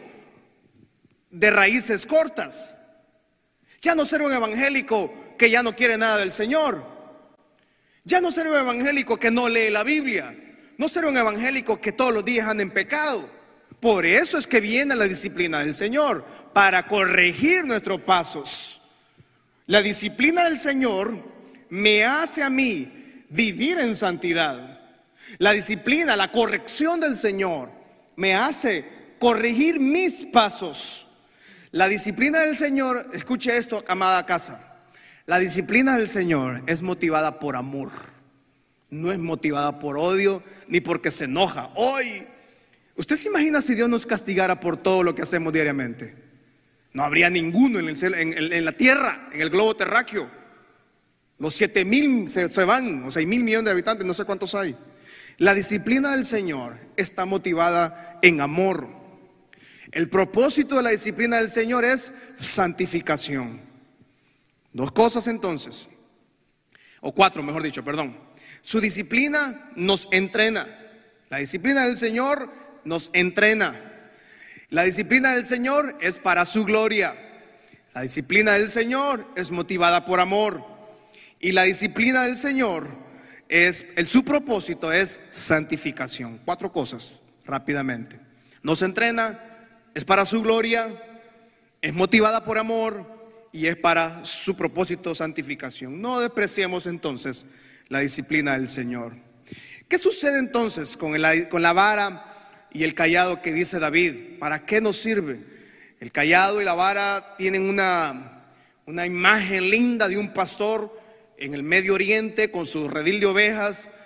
de 1.32 1.50
raíces 1.50 2.06
cortas, 2.06 2.74
ya 3.82 3.96
no 3.96 4.04
ser 4.04 4.22
un 4.22 4.32
evangélico 4.32 5.12
que 5.36 5.50
ya 5.50 5.64
no 5.64 5.74
quiere 5.74 5.98
nada 5.98 6.18
del 6.18 6.30
Señor, 6.30 6.80
ya 8.04 8.20
no 8.20 8.30
ser 8.30 8.46
un 8.46 8.54
evangélico 8.54 9.18
que 9.18 9.32
no 9.32 9.48
lee 9.48 9.70
la 9.70 9.82
Biblia, 9.82 10.32
no 10.78 10.88
ser 10.88 11.04
un 11.04 11.16
evangélico 11.16 11.80
que 11.80 11.90
todos 11.90 12.14
los 12.14 12.24
días 12.24 12.46
anda 12.46 12.62
en 12.62 12.70
pecado. 12.70 13.28
Por 13.80 14.06
eso 14.06 14.38
es 14.38 14.46
que 14.46 14.60
viene 14.60 14.94
la 14.94 15.06
disciplina 15.06 15.58
del 15.58 15.74
Señor, 15.74 16.24
para 16.52 16.86
corregir 16.86 17.64
nuestros 17.64 18.00
pasos. 18.02 18.82
La 19.66 19.82
disciplina 19.82 20.44
del 20.44 20.56
Señor 20.56 21.12
me 21.70 22.04
hace 22.04 22.44
a 22.44 22.48
mí 22.48 22.93
vivir 23.34 23.78
en 23.78 23.96
santidad. 23.96 24.80
La 25.38 25.52
disciplina, 25.52 26.16
la 26.16 26.30
corrección 26.30 27.00
del 27.00 27.16
Señor 27.16 27.70
me 28.16 28.34
hace 28.34 28.84
corregir 29.18 29.80
mis 29.80 30.24
pasos. 30.26 31.00
La 31.72 31.88
disciplina 31.88 32.40
del 32.40 32.56
Señor, 32.56 33.04
escuche 33.12 33.56
esto, 33.56 33.82
amada 33.88 34.24
casa. 34.26 34.70
La 35.26 35.38
disciplina 35.38 35.96
del 35.96 36.08
Señor 36.08 36.62
es 36.66 36.82
motivada 36.82 37.40
por 37.40 37.56
amor. 37.56 37.90
No 38.90 39.10
es 39.10 39.18
motivada 39.18 39.80
por 39.80 39.98
odio 39.98 40.42
ni 40.68 40.80
porque 40.80 41.10
se 41.10 41.24
enoja. 41.24 41.68
Hoy, 41.74 42.24
¿usted 42.94 43.16
se 43.16 43.28
imagina 43.28 43.60
si 43.60 43.74
Dios 43.74 43.88
nos 43.88 44.06
castigara 44.06 44.60
por 44.60 44.76
todo 44.76 45.02
lo 45.02 45.14
que 45.14 45.22
hacemos 45.22 45.52
diariamente? 45.52 46.14
No 46.92 47.02
habría 47.02 47.28
ninguno 47.28 47.80
en, 47.80 47.88
el, 47.88 48.52
en 48.52 48.64
la 48.64 48.72
tierra, 48.72 49.28
en 49.32 49.40
el 49.40 49.50
globo 49.50 49.74
terráqueo. 49.74 50.43
Los 51.44 51.56
siete 51.56 51.84
mil 51.84 52.30
se, 52.30 52.48
van, 52.64 53.04
o 53.04 53.10
seis 53.10 53.28
mil 53.28 53.44
millones 53.44 53.66
de 53.66 53.72
habitantes, 53.72 54.06
no 54.06 54.14
sé 54.14 54.24
cuántos 54.24 54.54
hay. 54.54 54.74
La 55.36 55.52
disciplina 55.52 56.12
del 56.12 56.24
Señor 56.24 56.74
está 56.96 57.26
motivada 57.26 58.18
en 58.22 58.40
amor. 58.40 58.88
El 59.92 60.08
propósito 60.08 60.76
de 60.76 60.84
la 60.84 60.88
disciplina 60.88 61.36
del 61.36 61.50
Señor 61.50 61.84
es 61.84 62.00
santificación. 62.40 63.60
Dos 64.72 64.90
cosas 64.92 65.26
entonces, 65.26 65.90
o 67.02 67.12
cuatro, 67.12 67.42
mejor 67.42 67.62
dicho, 67.62 67.84
perdón. 67.84 68.16
Su 68.62 68.80
disciplina 68.80 69.70
nos 69.76 70.08
entrena. 70.12 70.66
La 71.28 71.36
disciplina 71.36 71.84
del 71.84 71.98
Señor 71.98 72.48
nos 72.86 73.10
entrena. 73.12 73.78
La 74.70 74.84
disciplina 74.84 75.34
del 75.34 75.44
Señor 75.44 75.94
es 76.00 76.18
para 76.18 76.46
su 76.46 76.64
gloria. 76.64 77.14
La 77.92 78.00
disciplina 78.00 78.52
del 78.52 78.70
Señor 78.70 79.22
es 79.36 79.50
motivada 79.50 80.06
por 80.06 80.20
amor. 80.20 80.72
Y 81.44 81.52
la 81.52 81.64
disciplina 81.64 82.22
del 82.22 82.38
Señor 82.38 82.88
es, 83.50 83.88
el, 83.96 84.08
su 84.08 84.24
propósito 84.24 84.90
es 84.90 85.10
santificación. 85.32 86.40
Cuatro 86.42 86.72
cosas, 86.72 87.20
rápidamente. 87.44 88.18
Nos 88.62 88.80
entrena, 88.80 89.38
es 89.92 90.06
para 90.06 90.24
su 90.24 90.40
gloria, 90.40 90.88
es 91.82 91.92
motivada 91.92 92.46
por 92.46 92.56
amor 92.56 92.98
y 93.52 93.66
es 93.66 93.76
para 93.76 94.24
su 94.24 94.56
propósito 94.56 95.14
santificación. 95.14 96.00
No 96.00 96.18
despreciemos 96.18 96.86
entonces 96.86 97.44
la 97.90 97.98
disciplina 97.98 98.54
del 98.54 98.70
Señor. 98.70 99.12
¿Qué 99.86 99.98
sucede 99.98 100.38
entonces 100.38 100.96
con, 100.96 101.12
con 101.50 101.60
la 101.60 101.72
vara 101.74 102.24
y 102.72 102.84
el 102.84 102.94
callado 102.94 103.42
que 103.42 103.52
dice 103.52 103.78
David? 103.78 104.38
¿Para 104.38 104.64
qué 104.64 104.80
nos 104.80 104.96
sirve? 104.96 105.38
El 106.00 106.10
callado 106.10 106.62
y 106.62 106.64
la 106.64 106.72
vara 106.72 107.22
tienen 107.36 107.68
una, 107.68 108.46
una 108.86 109.04
imagen 109.04 109.68
linda 109.68 110.08
de 110.08 110.16
un 110.16 110.32
pastor 110.32 111.03
en 111.38 111.54
el 111.54 111.62
Medio 111.62 111.94
Oriente 111.94 112.50
con 112.50 112.66
su 112.66 112.88
redil 112.88 113.20
de 113.20 113.26
ovejas 113.26 114.00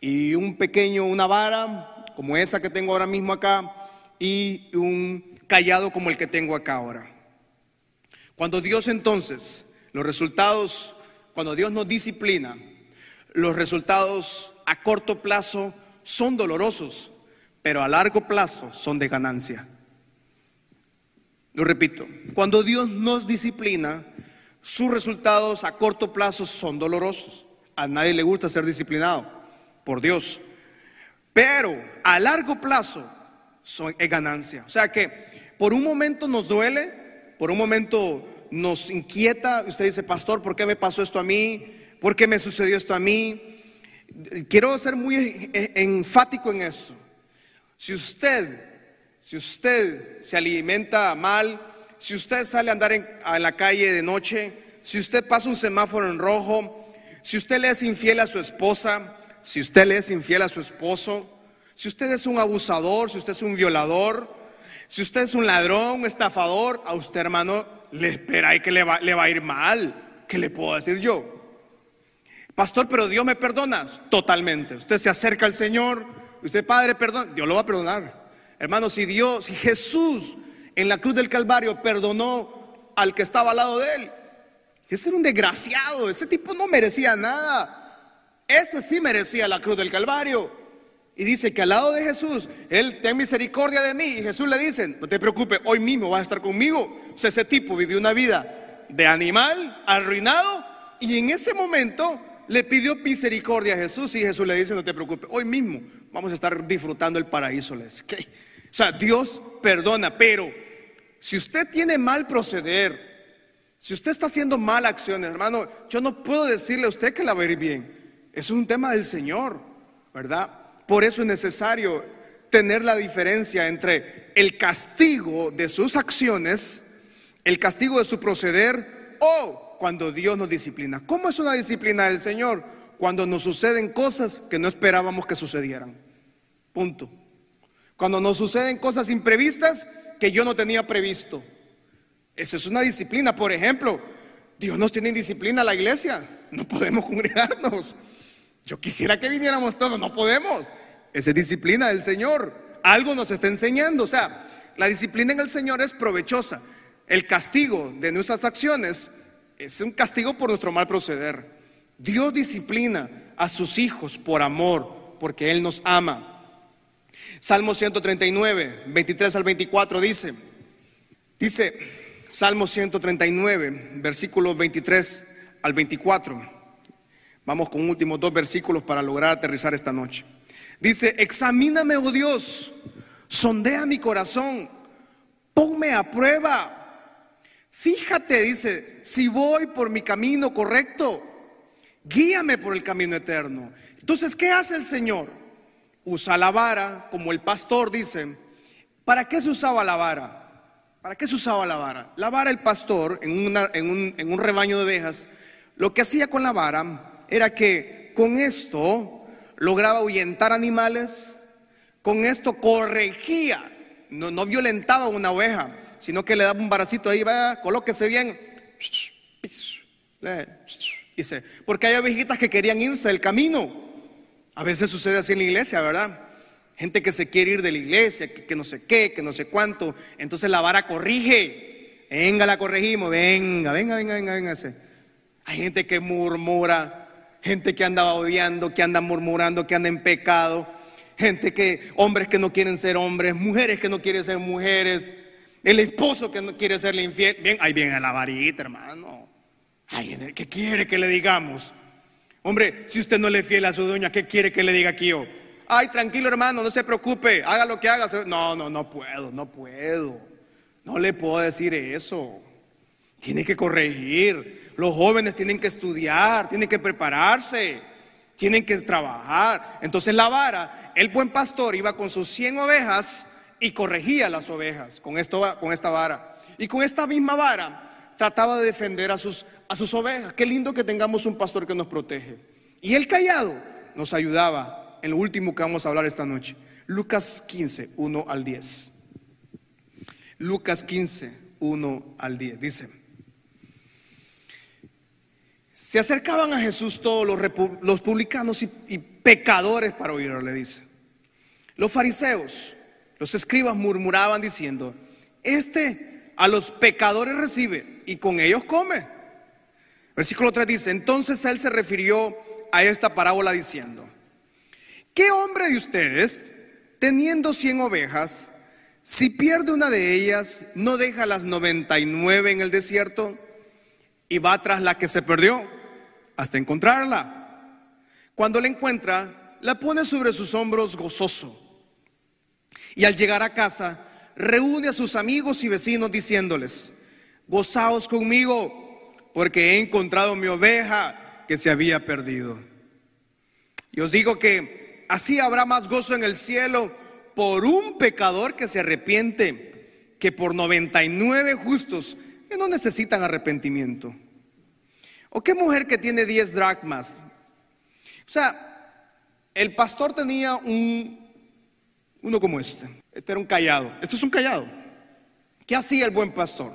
y 0.00 0.34
un 0.34 0.56
pequeño, 0.56 1.04
una 1.06 1.26
vara 1.26 2.04
como 2.16 2.36
esa 2.36 2.60
que 2.60 2.70
tengo 2.70 2.92
ahora 2.92 3.06
mismo 3.06 3.32
acá 3.32 3.70
y 4.18 4.70
un 4.74 5.24
callado 5.46 5.90
como 5.90 6.10
el 6.10 6.16
que 6.16 6.26
tengo 6.26 6.54
acá 6.54 6.74
ahora. 6.74 7.06
Cuando 8.34 8.60
Dios 8.60 8.88
entonces, 8.88 9.90
los 9.92 10.04
resultados, 10.04 10.96
cuando 11.34 11.54
Dios 11.54 11.72
nos 11.72 11.86
disciplina, 11.86 12.56
los 13.32 13.56
resultados 13.56 14.62
a 14.66 14.82
corto 14.82 15.22
plazo 15.22 15.74
son 16.02 16.36
dolorosos, 16.36 17.10
pero 17.62 17.82
a 17.82 17.88
largo 17.88 18.26
plazo 18.26 18.72
son 18.72 18.98
de 18.98 19.08
ganancia. 19.08 19.66
Lo 21.54 21.64
repito, 21.64 22.06
cuando 22.34 22.62
Dios 22.62 22.88
nos 22.88 23.26
disciplina, 23.26 24.04
sus 24.64 24.90
resultados 24.90 25.62
a 25.64 25.72
corto 25.72 26.14
plazo 26.14 26.46
son 26.46 26.78
dolorosos. 26.78 27.44
A 27.76 27.86
nadie 27.86 28.14
le 28.14 28.22
gusta 28.22 28.48
ser 28.48 28.64
disciplinado 28.64 29.30
por 29.84 30.00
Dios. 30.00 30.40
Pero 31.34 31.70
a 32.02 32.18
largo 32.18 32.58
plazo 32.58 33.06
son, 33.62 33.94
es 33.98 34.08
ganancia. 34.08 34.64
O 34.66 34.70
sea 34.70 34.90
que 34.90 35.10
por 35.58 35.74
un 35.74 35.84
momento 35.84 36.28
nos 36.28 36.48
duele, 36.48 36.90
por 37.38 37.50
un 37.50 37.58
momento 37.58 38.26
nos 38.50 38.88
inquieta. 38.88 39.66
Usted 39.68 39.84
dice, 39.84 40.02
pastor, 40.02 40.40
¿por 40.40 40.56
qué 40.56 40.64
me 40.64 40.76
pasó 40.76 41.02
esto 41.02 41.18
a 41.18 41.24
mí? 41.24 41.62
¿Por 42.00 42.16
qué 42.16 42.26
me 42.26 42.38
sucedió 42.38 42.74
esto 42.74 42.94
a 42.94 42.98
mí? 42.98 43.38
Quiero 44.48 44.78
ser 44.78 44.96
muy 44.96 45.16
e, 45.16 45.50
e, 45.52 45.82
enfático 45.82 46.50
en 46.50 46.62
esto. 46.62 46.94
Si 47.76 47.92
usted, 47.92 48.48
si 49.20 49.36
usted 49.36 50.22
se 50.22 50.38
alimenta 50.38 51.14
mal, 51.16 51.60
si 52.04 52.14
usted 52.14 52.44
sale 52.44 52.68
a 52.68 52.74
andar 52.74 52.92
en, 52.92 53.06
la 53.38 53.52
calle 53.52 53.90
de 53.90 54.02
noche, 54.02 54.52
si 54.82 54.98
usted 54.98 55.26
pasa 55.26 55.48
un 55.48 55.56
semáforo 55.56 56.10
en 56.10 56.18
rojo, 56.18 56.92
si 57.22 57.38
usted 57.38 57.58
le 57.58 57.70
es 57.70 57.82
infiel 57.82 58.20
a 58.20 58.26
su 58.26 58.38
esposa, 58.38 59.00
si 59.42 59.58
usted 59.58 59.86
le 59.86 59.96
es 59.96 60.10
infiel 60.10 60.42
a 60.42 60.50
su 60.50 60.60
esposo, 60.60 61.26
si 61.74 61.88
usted 61.88 62.12
es 62.12 62.26
un 62.26 62.38
abusador, 62.38 63.10
si 63.10 63.16
usted 63.16 63.32
es 63.32 63.40
un 63.40 63.56
violador, 63.56 64.28
si 64.86 65.00
usted 65.00 65.22
es 65.22 65.34
un 65.34 65.46
ladrón, 65.46 66.00
un 66.00 66.04
estafador, 66.04 66.78
a 66.84 66.92
usted 66.92 67.20
hermano 67.20 67.64
le 67.92 68.08
espera 68.08 68.54
y 68.54 68.60
que 68.60 68.70
le 68.70 68.84
va, 68.84 69.00
le 69.00 69.14
va 69.14 69.22
a 69.22 69.30
ir 69.30 69.40
mal. 69.40 70.24
¿Qué 70.28 70.36
le 70.36 70.50
puedo 70.50 70.74
decir 70.74 70.98
yo? 70.98 71.24
Pastor, 72.54 72.86
pero 72.86 73.08
Dios 73.08 73.24
me 73.24 73.34
perdona 73.34 73.86
totalmente. 74.10 74.76
Usted 74.76 74.98
se 74.98 75.08
acerca 75.08 75.46
al 75.46 75.54
Señor, 75.54 76.04
usted 76.42 76.66
Padre, 76.66 76.96
perdón, 76.96 77.34
Dios 77.34 77.48
lo 77.48 77.54
va 77.54 77.62
a 77.62 77.66
perdonar. 77.66 78.28
Hermano, 78.58 78.90
si 78.90 79.06
Dios, 79.06 79.46
si 79.46 79.54
Jesús 79.54 80.36
en 80.76 80.88
la 80.88 80.98
cruz 80.98 81.14
del 81.14 81.28
Calvario 81.28 81.80
perdonó 81.82 82.92
al 82.96 83.14
que 83.14 83.22
estaba 83.22 83.50
al 83.52 83.56
lado 83.56 83.78
de 83.78 83.94
él. 83.94 84.10
Ese 84.88 85.08
era 85.08 85.16
un 85.16 85.22
desgraciado, 85.22 86.10
ese 86.10 86.26
tipo 86.26 86.54
no 86.54 86.66
merecía 86.66 87.16
nada. 87.16 87.80
Ese 88.46 88.82
sí 88.82 89.00
merecía 89.00 89.48
la 89.48 89.58
cruz 89.58 89.76
del 89.76 89.90
Calvario. 89.90 90.50
Y 91.16 91.24
dice 91.24 91.54
que 91.54 91.62
al 91.62 91.68
lado 91.70 91.92
de 91.92 92.02
Jesús, 92.02 92.48
Él 92.70 93.00
ten 93.00 93.16
misericordia 93.16 93.80
de 93.82 93.94
mí. 93.94 94.04
Y 94.04 94.22
Jesús 94.22 94.48
le 94.48 94.58
dice, 94.58 94.88
no 95.00 95.06
te 95.06 95.18
preocupes, 95.20 95.60
hoy 95.64 95.78
mismo 95.78 96.10
vas 96.10 96.20
a 96.20 96.22
estar 96.22 96.40
conmigo. 96.40 96.80
O 97.14 97.18
sea, 97.18 97.28
ese 97.28 97.44
tipo 97.44 97.76
vivió 97.76 97.98
una 97.98 98.12
vida 98.12 98.44
de 98.88 99.06
animal, 99.06 99.82
arruinado. 99.86 100.64
Y 101.00 101.18
en 101.18 101.30
ese 101.30 101.54
momento 101.54 102.20
le 102.48 102.64
pidió 102.64 102.96
misericordia 102.96 103.74
a 103.74 103.78
Jesús. 103.78 104.14
Y 104.16 104.20
Jesús 104.20 104.46
le 104.46 104.54
dice, 104.54 104.74
no 104.74 104.84
te 104.84 104.92
preocupes, 104.92 105.30
hoy 105.32 105.44
mismo 105.44 105.80
vamos 106.12 106.32
a 106.32 106.34
estar 106.34 106.66
disfrutando 106.66 107.18
el 107.18 107.26
paraíso. 107.26 107.74
O 107.74 107.78
sea, 108.70 108.92
Dios 108.92 109.40
perdona, 109.62 110.18
pero 110.18 110.52
si 111.24 111.38
usted 111.38 111.66
tiene 111.70 111.96
mal 111.96 112.26
proceder, 112.26 113.00
si 113.78 113.94
usted 113.94 114.10
está 114.10 114.26
haciendo 114.26 114.58
mal 114.58 114.84
acciones, 114.84 115.30
hermano, 115.30 115.66
yo 115.88 116.02
no 116.02 116.22
puedo 116.22 116.44
decirle 116.44 116.84
a 116.84 116.90
usted 116.90 117.14
que 117.14 117.24
la 117.24 117.32
va 117.32 117.44
a 117.44 117.46
ir 117.46 117.56
bien. 117.56 117.90
Es 118.34 118.50
un 118.50 118.66
tema 118.66 118.90
del 118.90 119.06
Señor, 119.06 119.58
¿verdad? 120.12 120.50
Por 120.86 121.02
eso 121.02 121.22
es 121.22 121.26
necesario 121.26 122.04
tener 122.50 122.84
la 122.84 122.94
diferencia 122.94 123.68
entre 123.68 124.32
el 124.34 124.58
castigo 124.58 125.50
de 125.50 125.70
sus 125.70 125.96
acciones, 125.96 127.36
el 127.44 127.58
castigo 127.58 127.98
de 127.98 128.04
su 128.04 128.20
proceder 128.20 129.16
o 129.18 129.78
cuando 129.78 130.12
Dios 130.12 130.36
nos 130.36 130.50
disciplina. 130.50 131.00
¿Cómo 131.06 131.30
es 131.30 131.38
una 131.38 131.54
disciplina 131.54 132.04
del 132.04 132.20
Señor? 132.20 132.62
Cuando 132.98 133.26
nos 133.26 133.44
suceden 133.44 133.94
cosas 133.94 134.40
que 134.50 134.58
no 134.58 134.68
esperábamos 134.68 135.24
que 135.24 135.36
sucedieran. 135.36 135.96
Punto. 136.74 137.08
Cuando 137.96 138.20
nos 138.20 138.38
suceden 138.38 138.78
cosas 138.78 139.10
imprevistas 139.10 139.86
que 140.20 140.32
yo 140.32 140.44
no 140.44 140.54
tenía 140.56 140.86
previsto. 140.86 141.42
Esa 142.36 142.56
es 142.56 142.66
una 142.66 142.80
disciplina. 142.80 143.36
Por 143.36 143.52
ejemplo, 143.52 144.00
Dios 144.58 144.78
nos 144.78 144.92
tiene 144.92 145.10
en 145.10 145.14
disciplina 145.14 145.62
a 145.62 145.64
la 145.64 145.74
iglesia. 145.74 146.20
No 146.50 146.66
podemos 146.66 147.04
congregarnos. 147.06 147.96
Yo 148.64 148.80
quisiera 148.80 149.20
que 149.20 149.28
viniéramos 149.28 149.78
todos, 149.78 149.98
no 149.98 150.12
podemos. 150.12 150.66
Esa 151.12 151.30
es 151.30 151.34
disciplina 151.34 151.88
del 151.88 152.02
Señor. 152.02 152.52
Algo 152.82 153.14
nos 153.14 153.30
está 153.30 153.46
enseñando. 153.48 154.04
O 154.04 154.06
sea, 154.06 154.30
la 154.76 154.86
disciplina 154.86 155.32
en 155.32 155.40
el 155.40 155.48
Señor 155.48 155.80
es 155.80 155.92
provechosa. 155.92 156.60
El 157.06 157.26
castigo 157.26 157.92
de 158.00 158.10
nuestras 158.12 158.44
acciones 158.44 159.10
es 159.58 159.80
un 159.80 159.92
castigo 159.92 160.34
por 160.34 160.48
nuestro 160.48 160.72
mal 160.72 160.88
proceder. 160.88 161.44
Dios 161.98 162.34
disciplina 162.34 163.08
a 163.36 163.48
sus 163.48 163.78
hijos 163.78 164.18
por 164.18 164.42
amor, 164.42 165.16
porque 165.20 165.50
Él 165.50 165.62
nos 165.62 165.82
ama. 165.84 166.33
Salmo 167.44 167.74
139, 167.74 168.84
23 168.86 169.36
al 169.36 169.44
24 169.44 170.00
dice, 170.00 170.32
dice 171.38 171.74
Salmo 172.26 172.66
139, 172.66 173.96
versículos 173.96 174.56
23 174.56 175.58
al 175.60 175.74
24. 175.74 176.40
Vamos 177.44 177.68
con 177.68 177.86
últimos 177.90 178.18
dos 178.18 178.32
versículos 178.32 178.82
para 178.82 179.02
lograr 179.02 179.28
aterrizar 179.28 179.74
esta 179.74 179.92
noche. 179.92 180.24
Dice, 180.80 181.16
examíname, 181.18 181.98
oh 181.98 182.10
Dios, 182.10 182.72
sondea 183.28 183.84
mi 183.84 183.98
corazón, 183.98 184.66
ponme 185.52 185.92
a 185.92 186.02
prueba. 186.10 186.56
Fíjate, 187.70 188.40
dice, 188.40 189.04
si 189.04 189.28
voy 189.28 189.66
por 189.66 189.90
mi 189.90 190.00
camino 190.00 190.54
correcto, 190.54 191.22
guíame 192.04 192.56
por 192.56 192.72
el 192.74 192.82
camino 192.82 193.14
eterno. 193.16 193.70
Entonces, 193.98 194.34
¿qué 194.34 194.50
hace 194.50 194.76
el 194.76 194.84
Señor? 194.86 195.43
Usa 196.04 196.36
la 196.36 196.50
vara, 196.50 197.08
como 197.10 197.32
el 197.32 197.40
pastor 197.40 197.90
dice. 197.90 198.36
¿Para 199.04 199.28
qué 199.28 199.40
se 199.40 199.50
usaba 199.50 199.84
la 199.84 199.96
vara? 199.96 200.44
¿Para 201.04 201.16
qué 201.16 201.26
se 201.26 201.34
usaba 201.34 201.66
la 201.66 201.76
vara? 201.76 202.10
La 202.16 202.30
vara, 202.30 202.50
el 202.50 202.60
pastor, 202.60 203.20
en, 203.20 204.30
un, 204.30 204.38
rebaño 204.38 204.78
de 204.78 204.84
ovejas, 204.84 205.28
lo 205.76 205.92
que 205.92 206.00
hacía 206.00 206.28
con 206.28 206.42
la 206.42 206.52
vara 206.52 207.22
era 207.28 207.50
que 207.50 208.12
con 208.16 208.38
esto 208.38 209.28
lograba 209.56 209.98
ahuyentar 209.98 210.52
animales, 210.52 211.34
con 212.00 212.24
esto 212.24 212.54
corregía, 212.54 213.62
no, 214.08 214.46
violentaba 214.46 215.08
una 215.08 215.30
oveja, 215.30 215.76
sino 215.98 216.24
que 216.24 216.36
le 216.36 216.44
daba 216.44 216.58
un 216.58 216.70
baracito 216.70 217.10
ahí, 217.10 217.22
vaya, 217.22 217.60
colóquese 217.60 218.08
bien. 218.08 218.34
Dice, 221.14 221.42
porque 221.66 221.88
hay 221.88 221.96
ovejitas 221.96 222.38
que 222.38 222.48
querían 222.48 222.80
irse 222.80 223.08
del 223.08 223.20
camino. 223.20 223.83
A 224.54 224.64
veces 224.64 224.90
sucede 224.90 225.18
así 225.18 225.32
en 225.32 225.38
la 225.38 225.44
iglesia, 225.44 225.80
¿verdad? 225.80 226.18
Gente 226.76 227.02
que 227.02 227.12
se 227.12 227.28
quiere 227.28 227.52
ir 227.52 227.62
de 227.62 227.72
la 227.72 227.78
iglesia, 227.78 228.28
que, 228.28 228.56
no 228.56 228.64
sé 228.64 228.84
qué, 228.86 229.12
que 229.12 229.22
no 229.22 229.32
sé 229.32 229.46
cuánto. 229.46 229.94
Entonces 230.18 230.50
la 230.50 230.60
vara 230.60 230.86
corrige. 230.86 232.06
Venga, 232.10 232.46
la 232.46 232.58
corregimos. 232.58 233.10
Venga, 233.10 233.72
venga, 233.72 233.96
venga, 233.96 234.14
venga, 234.14 234.34
venga. 234.34 234.54
Hay 235.46 235.56
gente 235.56 235.86
que 235.86 236.00
murmura 236.00 237.04
gente 237.44 237.74
que 237.74 237.84
anda 237.84 238.14
odiando, 238.14 238.72
que 238.72 238.82
anda 238.82 239.02
murmurando, 239.02 239.66
que 239.66 239.74
anda 239.74 239.90
en 239.90 240.02
pecado, 240.02 240.66
gente 241.18 241.52
que, 241.52 241.78
hombres 241.96 242.26
que 242.26 242.38
no 242.38 242.52
quieren 242.52 242.78
ser 242.78 242.96
hombres, 242.96 243.34
mujeres 243.34 243.78
que 243.78 243.90
no 243.90 244.00
quieren 244.00 244.24
ser 244.24 244.38
mujeres, 244.38 245.12
el 245.62 245.78
esposo 245.78 246.32
que 246.32 246.40
no 246.40 246.56
quiere 246.56 246.78
serle 246.78 247.02
infiel. 247.02 247.36
Bien, 247.42 247.58
ahí 247.60 247.74
viene 247.74 248.00
la 248.00 248.12
varita, 248.12 248.62
hermano. 248.62 249.28
Ay, 249.88 250.32
¿qué 250.34 250.48
quiere 250.48 250.86
que 250.86 250.96
le 250.96 251.06
digamos? 251.06 251.72
Hombre, 252.46 252.84
si 252.88 253.00
usted 253.00 253.18
no 253.18 253.30
le 253.30 253.42
fiel 253.42 253.64
a 253.64 253.72
su 253.72 253.86
doña, 253.86 254.12
¿qué 254.12 254.26
quiere 254.26 254.52
que 254.52 254.62
le 254.62 254.72
diga 254.72 254.90
aquí 254.90 255.06
yo? 255.06 255.24
Ay, 255.66 255.88
tranquilo, 255.88 256.28
hermano, 256.28 256.62
no 256.62 256.70
se 256.70 256.84
preocupe, 256.84 257.42
haga 257.42 257.64
lo 257.64 257.80
que 257.80 257.88
haga. 257.88 258.06
No, 258.26 258.54
no, 258.54 258.68
no 258.68 258.90
puedo, 258.90 259.32
no 259.32 259.50
puedo. 259.50 260.20
No 260.84 260.98
le 260.98 261.14
puedo 261.14 261.38
decir 261.38 261.72
eso. 261.72 262.30
Tiene 263.18 263.46
que 263.46 263.56
corregir. 263.56 264.72
Los 264.76 264.92
jóvenes 264.92 265.34
tienen 265.34 265.58
que 265.58 265.68
estudiar, 265.68 266.50
tienen 266.50 266.68
que 266.68 266.78
prepararse, 266.78 267.80
tienen 268.36 268.66
que 268.66 268.76
trabajar. 268.82 269.78
Entonces 269.80 270.14
la 270.14 270.28
vara, 270.28 270.92
el 270.94 271.08
buen 271.08 271.30
pastor 271.30 271.74
iba 271.74 271.96
con 271.96 272.10
sus 272.10 272.28
100 272.28 272.58
ovejas 272.58 273.54
y 273.58 273.72
corregía 273.72 274.28
las 274.28 274.50
ovejas 274.50 275.00
con, 275.00 275.16
esto, 275.16 275.42
con 275.60 275.72
esta 275.72 275.88
vara. 275.88 276.36
Y 276.58 276.68
con 276.68 276.82
esta 276.82 277.06
misma 277.06 277.36
vara 277.36 277.83
trataba 278.16 278.58
de 278.58 278.66
defender 278.66 279.10
a 279.10 279.18
sus, 279.18 279.44
a 279.68 279.76
sus 279.76 279.92
ovejas. 279.94 280.32
Qué 280.32 280.46
lindo 280.46 280.74
que 280.74 280.84
tengamos 280.84 281.26
un 281.26 281.36
pastor 281.36 281.66
que 281.66 281.74
nos 281.74 281.86
protege. 281.86 282.38
Y 282.80 282.94
el 282.94 283.06
callado 283.06 283.54
nos 283.94 284.14
ayudaba 284.14 284.98
en 285.02 285.10
lo 285.10 285.16
último 285.16 285.54
que 285.54 285.62
vamos 285.62 285.86
a 285.86 285.88
hablar 285.88 286.04
esta 286.04 286.26
noche. 286.26 286.56
Lucas 286.86 287.42
15, 287.46 287.90
1 287.96 288.24
al 288.28 288.44
10. 288.44 288.90
Lucas 290.38 290.82
15, 290.82 291.38
1 291.60 292.16
al 292.18 292.38
10. 292.38 292.60
Dice. 292.60 292.88
Se 295.72 295.98
acercaban 295.98 296.52
a 296.52 296.60
Jesús 296.60 297.00
todos 297.02 297.26
los, 297.26 298.00
publicanos 298.00 298.62
y, 298.62 298.70
y 298.88 298.98
pecadores 298.98 299.92
para 299.92 300.12
oírlo, 300.12 300.40
le 300.40 300.52
dice. 300.52 300.82
Los 301.76 301.92
fariseos, 301.92 302.74
los 303.18 303.34
escribas 303.34 303.74
murmuraban 303.74 304.40
diciendo, 304.40 304.94
este 305.42 306.32
a 306.36 306.48
los 306.48 306.70
pecadores 306.70 307.36
recibe 307.36 307.93
y 308.06 308.16
con 308.16 308.40
ellos 308.40 308.64
come. 308.64 309.06
Versículo 310.16 310.52
3 310.52 310.66
dice, 310.66 310.90
entonces 310.90 311.44
él 311.44 311.58
se 311.58 311.70
refirió 311.70 312.34
a 312.72 312.82
esta 312.84 313.14
parábola 313.14 313.52
diciendo, 313.52 314.08
¿qué 315.12 315.30
hombre 315.30 315.68
de 315.68 315.76
ustedes, 315.76 316.96
teniendo 316.98 317.52
cien 317.52 317.80
ovejas, 317.80 318.50
si 319.02 319.30
pierde 319.30 319.72
una 319.72 319.90
de 319.90 320.14
ellas, 320.14 320.68
no 320.76 320.96
deja 320.96 321.26
las 321.26 321.42
99 321.44 322.52
en 322.52 322.60
el 322.60 322.70
desierto 322.70 323.36
y 324.28 324.38
va 324.38 324.60
tras 324.62 324.80
la 324.80 324.96
que 324.96 325.08
se 325.08 325.22
perdió 325.22 325.62
hasta 326.36 326.58
encontrarla. 326.58 327.42
Cuando 328.34 328.60
la 328.60 328.68
encuentra, 328.68 329.30
la 329.60 329.78
pone 329.78 330.04
sobre 330.04 330.32
sus 330.32 330.54
hombros 330.54 330.96
gozoso. 330.96 331.54
Y 332.96 333.04
al 333.04 333.14
llegar 333.14 333.42
a 333.42 333.54
casa, 333.54 333.98
reúne 334.36 334.88
a 334.88 334.92
sus 334.92 335.16
amigos 335.16 335.62
y 335.64 335.68
vecinos 335.68 336.10
diciéndoles, 336.10 337.03
gozaos 337.48 338.08
conmigo, 338.08 338.72
porque 339.32 339.72
he 339.72 339.80
encontrado 339.80 340.36
mi 340.36 340.46
oveja 340.46 341.44
que 341.48 341.56
se 341.56 341.70
había 341.70 342.04
perdido. 342.04 342.58
Y 343.92 344.00
os 344.00 344.12
digo 344.12 344.38
que 344.38 345.06
así 345.08 345.38
habrá 345.38 345.66
más 345.66 345.88
gozo 345.88 346.14
en 346.14 346.24
el 346.24 346.36
cielo 346.36 346.90
por 347.34 347.64
un 347.64 347.98
pecador 347.98 348.54
que 348.54 348.68
se 348.68 348.80
arrepiente 348.80 350.16
que 350.18 350.32
por 350.32 350.54
99 350.54 351.54
justos 351.54 352.16
que 352.48 352.56
no 352.56 352.68
necesitan 352.68 353.22
arrepentimiento. 353.22 354.14
¿O 355.30 355.42
qué 355.42 355.54
mujer 355.54 355.86
que 355.86 355.98
tiene 355.98 356.26
10 356.26 356.54
dracmas? 356.54 357.22
O 358.26 358.30
sea, 358.30 358.54
el 359.52 359.74
pastor 359.74 360.12
tenía 360.12 360.54
un, 360.56 361.28
uno 362.22 362.40
como 362.40 362.58
este. 362.58 362.88
Este 363.12 363.32
era 363.32 363.38
un 363.38 363.46
callado. 363.46 363.92
Este 364.00 364.16
es 364.16 364.22
un 364.22 364.30
callado. 364.30 364.66
¿Qué 365.66 365.76
hacía 365.76 366.04
el 366.04 366.10
buen 366.10 366.32
pastor? 366.32 366.72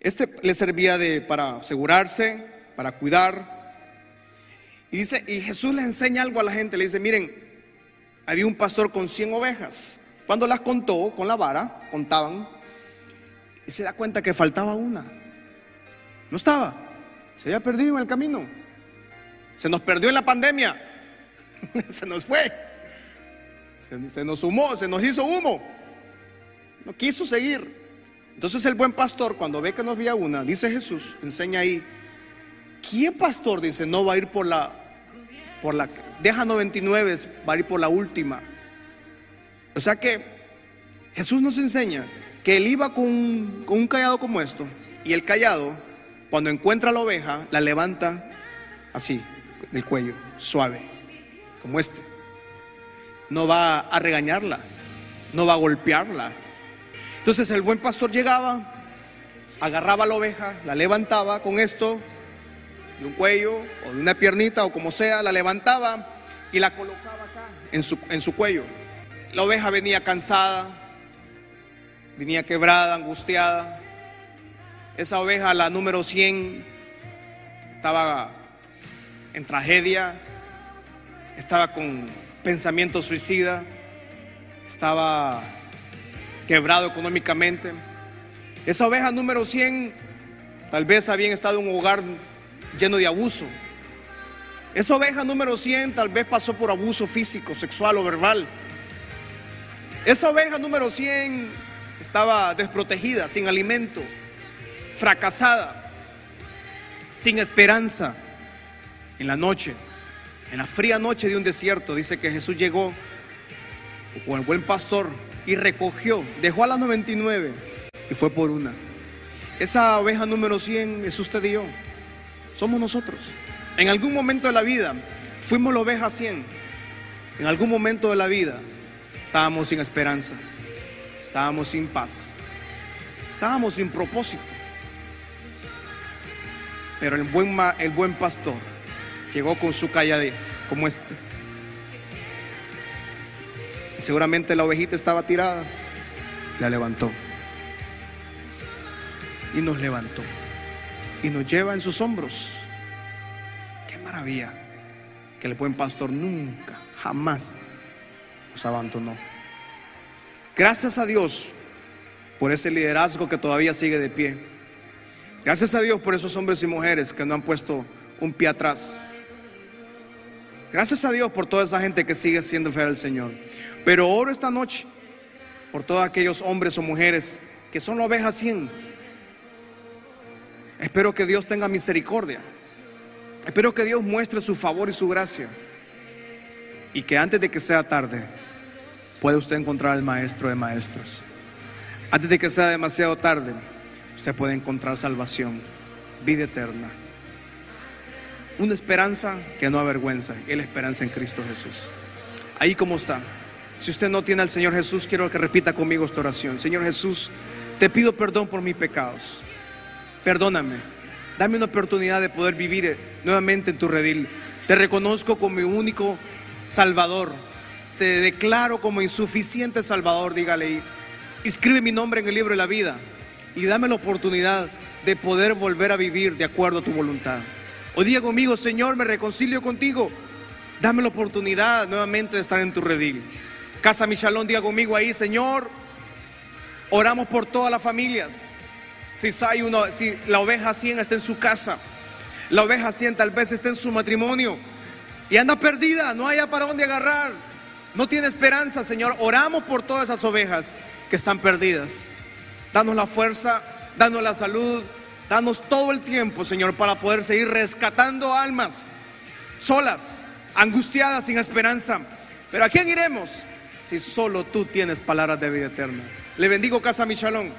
Este 0.00 0.26
le 0.42 0.54
servía 0.54 0.96
de, 0.96 1.20
para 1.20 1.56
asegurarse, 1.56 2.42
para 2.74 2.92
cuidar. 2.92 3.60
Y 4.90 4.96
dice, 4.96 5.22
y 5.26 5.40
Jesús 5.42 5.74
le 5.74 5.82
enseña 5.82 6.22
algo 6.22 6.40
a 6.40 6.42
la 6.42 6.52
gente. 6.52 6.78
Le 6.78 6.84
dice, 6.84 6.98
miren, 6.98 7.30
había 8.24 8.46
un 8.46 8.54
pastor 8.54 8.90
con 8.90 9.08
100 9.08 9.34
ovejas. 9.34 10.22
Cuando 10.26 10.46
las 10.46 10.60
contó 10.60 11.12
con 11.14 11.28
la 11.28 11.36
vara, 11.36 11.88
contaban, 11.90 12.48
y 13.66 13.70
se 13.70 13.82
da 13.82 13.92
cuenta 13.92 14.22
que 14.22 14.32
faltaba 14.32 14.74
una. 14.74 15.04
No 16.30 16.36
estaba. 16.36 16.74
Se 17.36 17.48
había 17.48 17.60
perdido 17.60 17.96
en 17.96 18.02
el 18.02 18.08
camino. 18.08 18.48
Se 19.56 19.68
nos 19.68 19.82
perdió 19.82 20.08
en 20.08 20.14
la 20.14 20.24
pandemia. 20.24 20.80
se 21.90 22.06
nos 22.06 22.24
fue. 22.24 22.50
Se, 23.78 24.10
se, 24.10 24.24
nos 24.24 24.40
sumó, 24.40 24.76
se 24.76 24.88
nos 24.88 25.02
hizo 25.04 25.24
humo. 25.24 25.60
No 26.86 26.96
quiso 26.96 27.26
seguir. 27.26 27.79
Entonces 28.40 28.64
el 28.64 28.74
buen 28.74 28.92
pastor, 28.92 29.36
cuando 29.36 29.60
ve 29.60 29.74
que 29.74 29.82
no 29.82 29.90
había 29.90 30.14
una, 30.14 30.42
dice 30.42 30.70
Jesús, 30.70 31.16
enseña 31.22 31.60
ahí, 31.60 31.82
¿quién 32.80 33.12
pastor? 33.12 33.60
Dice, 33.60 33.84
no 33.84 34.02
va 34.06 34.14
a 34.14 34.16
ir 34.16 34.28
por 34.28 34.46
la, 34.46 34.72
por 35.60 35.74
la, 35.74 35.86
deja 36.22 36.46
99, 36.46 37.18
va 37.46 37.52
a 37.52 37.58
ir 37.58 37.66
por 37.66 37.78
la 37.78 37.90
última. 37.90 38.40
O 39.74 39.80
sea 39.80 39.96
que 39.96 40.24
Jesús 41.14 41.42
nos 41.42 41.58
enseña 41.58 42.02
que 42.42 42.56
él 42.56 42.66
iba 42.66 42.94
con, 42.94 43.64
con 43.66 43.76
un 43.76 43.86
callado 43.86 44.16
como 44.16 44.40
esto, 44.40 44.66
y 45.04 45.12
el 45.12 45.22
callado, 45.22 45.76
cuando 46.30 46.48
encuentra 46.48 46.92
la 46.92 47.00
oveja, 47.00 47.46
la 47.50 47.60
levanta 47.60 48.24
así, 48.94 49.20
del 49.70 49.84
cuello, 49.84 50.14
suave, 50.38 50.80
como 51.60 51.78
este. 51.78 52.00
No 53.28 53.46
va 53.46 53.80
a 53.80 53.98
regañarla, 53.98 54.58
no 55.34 55.44
va 55.44 55.52
a 55.52 55.56
golpearla, 55.56 56.32
entonces 57.20 57.50
el 57.50 57.60
buen 57.60 57.78
pastor 57.78 58.10
llegaba, 58.10 58.60
agarraba 59.60 60.06
la 60.06 60.14
oveja, 60.14 60.54
la 60.64 60.74
levantaba 60.74 61.40
con 61.40 61.58
esto, 61.58 62.00
de 62.98 63.06
un 63.06 63.12
cuello 63.12 63.54
o 63.86 63.92
de 63.92 64.00
una 64.00 64.14
piernita 64.14 64.64
o 64.64 64.72
como 64.72 64.90
sea, 64.90 65.22
la 65.22 65.30
levantaba 65.30 65.96
y 66.50 66.58
la 66.60 66.70
colocaba 66.70 67.24
acá 67.24 67.46
en 67.72 67.82
su, 67.82 67.98
en 68.08 68.22
su 68.22 68.34
cuello. 68.34 68.64
La 69.34 69.42
oveja 69.42 69.68
venía 69.68 70.02
cansada, 70.02 70.66
venía 72.16 72.42
quebrada, 72.42 72.94
angustiada. 72.94 73.78
Esa 74.96 75.20
oveja, 75.20 75.52
la 75.52 75.68
número 75.68 76.02
100, 76.02 76.64
estaba 77.70 78.32
en 79.34 79.44
tragedia, 79.44 80.18
estaba 81.36 81.68
con 81.68 82.06
pensamiento 82.42 83.02
suicida, 83.02 83.62
estaba 84.66 85.42
quebrado 86.46 86.88
económicamente. 86.88 87.72
Esa 88.66 88.86
oveja 88.86 89.10
número 89.12 89.44
100 89.44 89.92
tal 90.70 90.84
vez 90.84 91.08
había 91.08 91.32
estado 91.32 91.60
en 91.60 91.68
un 91.68 91.78
hogar 91.78 92.02
lleno 92.78 92.96
de 92.96 93.06
abuso. 93.06 93.44
Esa 94.74 94.94
oveja 94.94 95.24
número 95.24 95.56
100 95.56 95.94
tal 95.94 96.08
vez 96.08 96.24
pasó 96.26 96.54
por 96.54 96.70
abuso 96.70 97.06
físico, 97.06 97.54
sexual 97.54 97.96
o 97.96 98.04
verbal. 98.04 98.46
Esa 100.04 100.30
oveja 100.30 100.58
número 100.58 100.90
100 100.90 101.48
estaba 102.00 102.54
desprotegida, 102.54 103.28
sin 103.28 103.48
alimento, 103.48 104.02
fracasada, 104.94 105.74
sin 107.14 107.38
esperanza. 107.38 108.14
En 109.18 109.26
la 109.26 109.36
noche, 109.36 109.74
en 110.52 110.58
la 110.58 110.66
fría 110.66 110.98
noche 110.98 111.28
de 111.28 111.36
un 111.36 111.44
desierto, 111.44 111.94
dice 111.94 112.18
que 112.18 112.30
Jesús 112.30 112.56
llegó 112.56 112.90
con 114.26 114.38
el 114.40 114.46
buen 114.46 114.62
pastor 114.62 115.10
y 115.46 115.54
recogió, 115.54 116.22
dejó 116.42 116.64
a 116.64 116.66
las 116.66 116.78
99 116.78 117.52
y 118.10 118.14
fue 118.14 118.30
por 118.30 118.50
una. 118.50 118.72
Esa 119.58 119.98
oveja 119.98 120.26
número 120.26 120.58
100 120.58 121.04
es 121.04 121.18
usted 121.18 121.42
y 121.44 121.52
yo. 121.52 121.64
Somos 122.54 122.80
nosotros. 122.80 123.20
En 123.76 123.88
algún 123.88 124.12
momento 124.12 124.46
de 124.46 124.52
la 124.52 124.62
vida 124.62 124.94
fuimos 125.42 125.72
la 125.74 125.80
oveja 125.80 126.10
100. 126.10 126.42
En 127.40 127.46
algún 127.46 127.70
momento 127.70 128.10
de 128.10 128.16
la 128.16 128.26
vida 128.26 128.58
estábamos 129.20 129.68
sin 129.68 129.80
esperanza. 129.80 130.34
Estábamos 131.20 131.68
sin 131.68 131.86
paz. 131.88 132.34
Estábamos 133.28 133.74
sin 133.74 133.90
propósito. 133.90 134.42
Pero 136.98 137.16
el 137.16 137.22
buen, 137.24 137.56
el 137.78 137.90
buen 137.90 138.12
pastor 138.14 138.54
llegó 139.32 139.54
con 139.54 139.72
su 139.72 139.90
calladez 139.90 140.34
como 140.68 140.86
este 140.86 141.14
seguramente 144.00 144.56
la 144.56 144.64
ovejita 144.64 144.96
estaba 144.96 145.22
tirada. 145.22 145.62
La 146.60 146.70
levantó. 146.70 147.10
Y 149.54 149.60
nos 149.60 149.80
levantó. 149.80 150.22
Y 151.22 151.30
nos 151.30 151.46
lleva 151.46 151.74
en 151.74 151.80
sus 151.80 152.00
hombros. 152.00 152.58
Qué 153.88 153.98
maravilla. 153.98 154.52
Que 155.40 155.46
el 155.46 155.54
buen 155.54 155.74
pastor 155.74 156.10
nunca, 156.10 156.78
jamás 157.02 157.56
nos 158.52 158.66
abandonó. 158.66 159.16
Gracias 160.56 160.98
a 160.98 161.06
Dios 161.06 161.48
por 162.38 162.52
ese 162.52 162.70
liderazgo 162.70 163.28
que 163.28 163.38
todavía 163.38 163.72
sigue 163.72 163.98
de 163.98 164.10
pie. 164.10 164.36
Gracias 165.44 165.74
a 165.74 165.80
Dios 165.80 166.00
por 166.00 166.14
esos 166.14 166.36
hombres 166.36 166.62
y 166.62 166.66
mujeres 166.66 167.12
que 167.12 167.24
no 167.24 167.34
han 167.34 167.42
puesto 167.42 167.84
un 168.20 168.32
pie 168.32 168.48
atrás. 168.48 169.06
Gracias 170.72 171.04
a 171.04 171.10
Dios 171.10 171.32
por 171.32 171.46
toda 171.46 171.64
esa 171.64 171.80
gente 171.80 172.04
que 172.04 172.14
sigue 172.14 172.42
siendo 172.42 172.70
fiel 172.70 172.88
al 172.88 172.96
Señor. 172.96 173.30
Pero 173.84 174.08
oro 174.08 174.30
esta 174.30 174.50
noche 174.50 174.84
por 175.72 175.82
todos 175.82 176.02
aquellos 176.02 176.42
hombres 176.42 176.76
o 176.78 176.82
mujeres 176.82 177.40
que 177.72 177.80
son 177.80 177.98
la 177.98 178.04
oveja 178.04 178.32
100. 178.32 178.68
Espero 180.80 181.14
que 181.14 181.26
Dios 181.26 181.46
tenga 181.46 181.68
misericordia. 181.68 182.40
Espero 183.46 183.74
que 183.74 183.84
Dios 183.84 184.02
muestre 184.02 184.40
su 184.40 184.54
favor 184.54 184.88
y 184.88 184.92
su 184.92 185.08
gracia. 185.08 185.48
Y 186.92 187.02
que 187.02 187.18
antes 187.18 187.40
de 187.40 187.48
que 187.48 187.60
sea 187.60 187.82
tarde 187.82 188.22
pueda 189.20 189.38
usted 189.38 189.56
encontrar 189.56 189.92
al 189.92 190.02
maestro 190.02 190.48
de 190.48 190.54
maestros. 190.54 191.22
Antes 192.10 192.28
de 192.28 192.38
que 192.38 192.50
sea 192.50 192.68
demasiado 192.68 193.16
tarde, 193.16 193.52
usted 194.16 194.34
puede 194.34 194.54
encontrar 194.54 194.96
salvación, 194.96 195.60
vida 196.24 196.44
eterna. 196.44 196.88
Una 198.58 198.74
esperanza 198.74 199.38
que 199.60 199.70
no 199.70 199.78
avergüenza, 199.78 200.34
y 200.48 200.54
la 200.54 200.62
esperanza 200.62 201.04
en 201.04 201.10
Cristo 201.10 201.42
Jesús. 201.48 201.86
Ahí 202.58 202.74
como 202.74 202.96
está. 202.96 203.20
Si 203.80 203.90
usted 203.90 204.10
no 204.10 204.20
tiene 204.20 204.42
al 204.42 204.50
Señor 204.50 204.74
Jesús, 204.74 205.06
quiero 205.06 205.30
que 205.30 205.38
repita 205.38 205.72
conmigo 205.72 206.04
esta 206.04 206.20
oración. 206.20 206.58
Señor 206.58 206.84
Jesús, 206.84 207.30
te 207.78 207.88
pido 207.88 208.12
perdón 208.12 208.46
por 208.46 208.60
mis 208.60 208.76
pecados. 208.76 209.40
Perdóname. 210.22 210.76
Dame 211.38 211.56
una 211.56 211.64
oportunidad 211.64 212.20
de 212.20 212.28
poder 212.28 212.54
vivir 212.54 212.94
nuevamente 213.24 213.70
en 213.70 213.78
tu 213.78 213.88
redil. 213.88 214.28
Te 214.66 214.74
reconozco 214.74 215.36
como 215.36 215.56
mi 215.56 215.62
único 215.62 216.18
Salvador. 216.68 217.32
Te 217.98 218.20
declaro 218.20 218.82
como 218.82 219.00
insuficiente 219.00 219.82
Salvador, 219.82 220.34
dígale. 220.34 220.82
Escribe 221.44 221.80
mi 221.80 221.90
nombre 221.90 222.20
en 222.20 222.28
el 222.28 222.34
libro 222.34 222.50
de 222.50 222.58
la 222.58 222.66
vida 222.66 222.98
y 223.56 223.64
dame 223.64 223.88
la 223.88 223.94
oportunidad 223.94 224.68
de 225.06 225.16
poder 225.16 225.54
volver 225.54 225.90
a 225.90 225.96
vivir 225.96 226.36
de 226.36 226.44
acuerdo 226.44 226.80
a 226.80 226.82
tu 226.82 226.92
voluntad. 226.92 227.38
Hoy 227.94 228.04
día 228.04 228.20
conmigo, 228.20 228.58
Señor, 228.58 228.96
me 228.96 229.06
reconcilio 229.06 229.62
contigo. 229.62 230.10
Dame 230.82 231.00
la 231.00 231.08
oportunidad 231.08 231.88
nuevamente 231.88 232.36
de 232.36 232.42
estar 232.42 232.60
en 232.60 232.74
tu 232.74 232.82
redil. 232.82 233.22
Casa 233.80 234.06
Michalón, 234.06 234.46
diga 234.46 234.60
conmigo 234.60 234.94
ahí, 234.94 235.14
Señor, 235.14 235.68
oramos 236.90 237.26
por 237.28 237.46
todas 237.46 237.70
las 237.70 237.82
familias. 237.82 238.52
Si, 239.16 239.30
hay 239.44 239.62
uno, 239.62 239.82
si 239.90 240.16
la 240.28 240.40
oveja 240.40 240.72
100 240.72 240.98
está 240.98 241.14
en 241.14 241.20
su 241.20 241.38
casa, 241.38 241.78
la 242.50 242.62
oveja 242.62 242.92
100 242.92 243.16
tal 243.16 243.30
vez 243.30 243.52
está 243.52 243.68
en 243.68 243.76
su 243.76 243.92
matrimonio 243.92 244.56
y 245.30 245.36
anda 245.36 245.56
perdida, 245.56 246.14
no 246.14 246.26
haya 246.26 246.46
para 246.48 246.66
dónde 246.66 246.84
agarrar, 246.84 247.32
no 247.94 248.08
tiene 248.08 248.26
esperanza, 248.26 248.84
Señor. 248.84 249.14
Oramos 249.20 249.64
por 249.64 249.82
todas 249.82 250.04
esas 250.04 250.22
ovejas 250.24 250.80
que 251.08 251.16
están 251.16 251.38
perdidas. 251.38 252.10
Danos 252.72 252.94
la 252.94 253.06
fuerza, 253.06 253.60
danos 253.96 254.22
la 254.22 254.34
salud, 254.34 254.82
danos 255.28 255.68
todo 255.68 255.92
el 255.92 256.00
tiempo, 256.00 256.44
Señor, 256.44 256.74
para 256.74 256.94
poder 256.96 257.24
seguir 257.24 257.48
rescatando 257.48 258.34
almas 258.34 258.86
solas, 259.58 260.22
angustiadas, 260.54 261.26
sin 261.26 261.38
esperanza. 261.38 262.00
Pero 262.50 262.64
¿a 262.64 262.68
quién 262.68 262.88
iremos? 262.88 263.44
Si 263.90 263.98
solo 263.98 264.44
tú 264.44 264.66
tienes 264.66 265.00
palabras 265.00 265.40
de 265.40 265.50
vida 265.50 265.66
eterna. 265.66 266.00
Le 266.38 266.46
bendigo 266.46 266.80
casa 266.80 267.06
Michalón. 267.06 267.50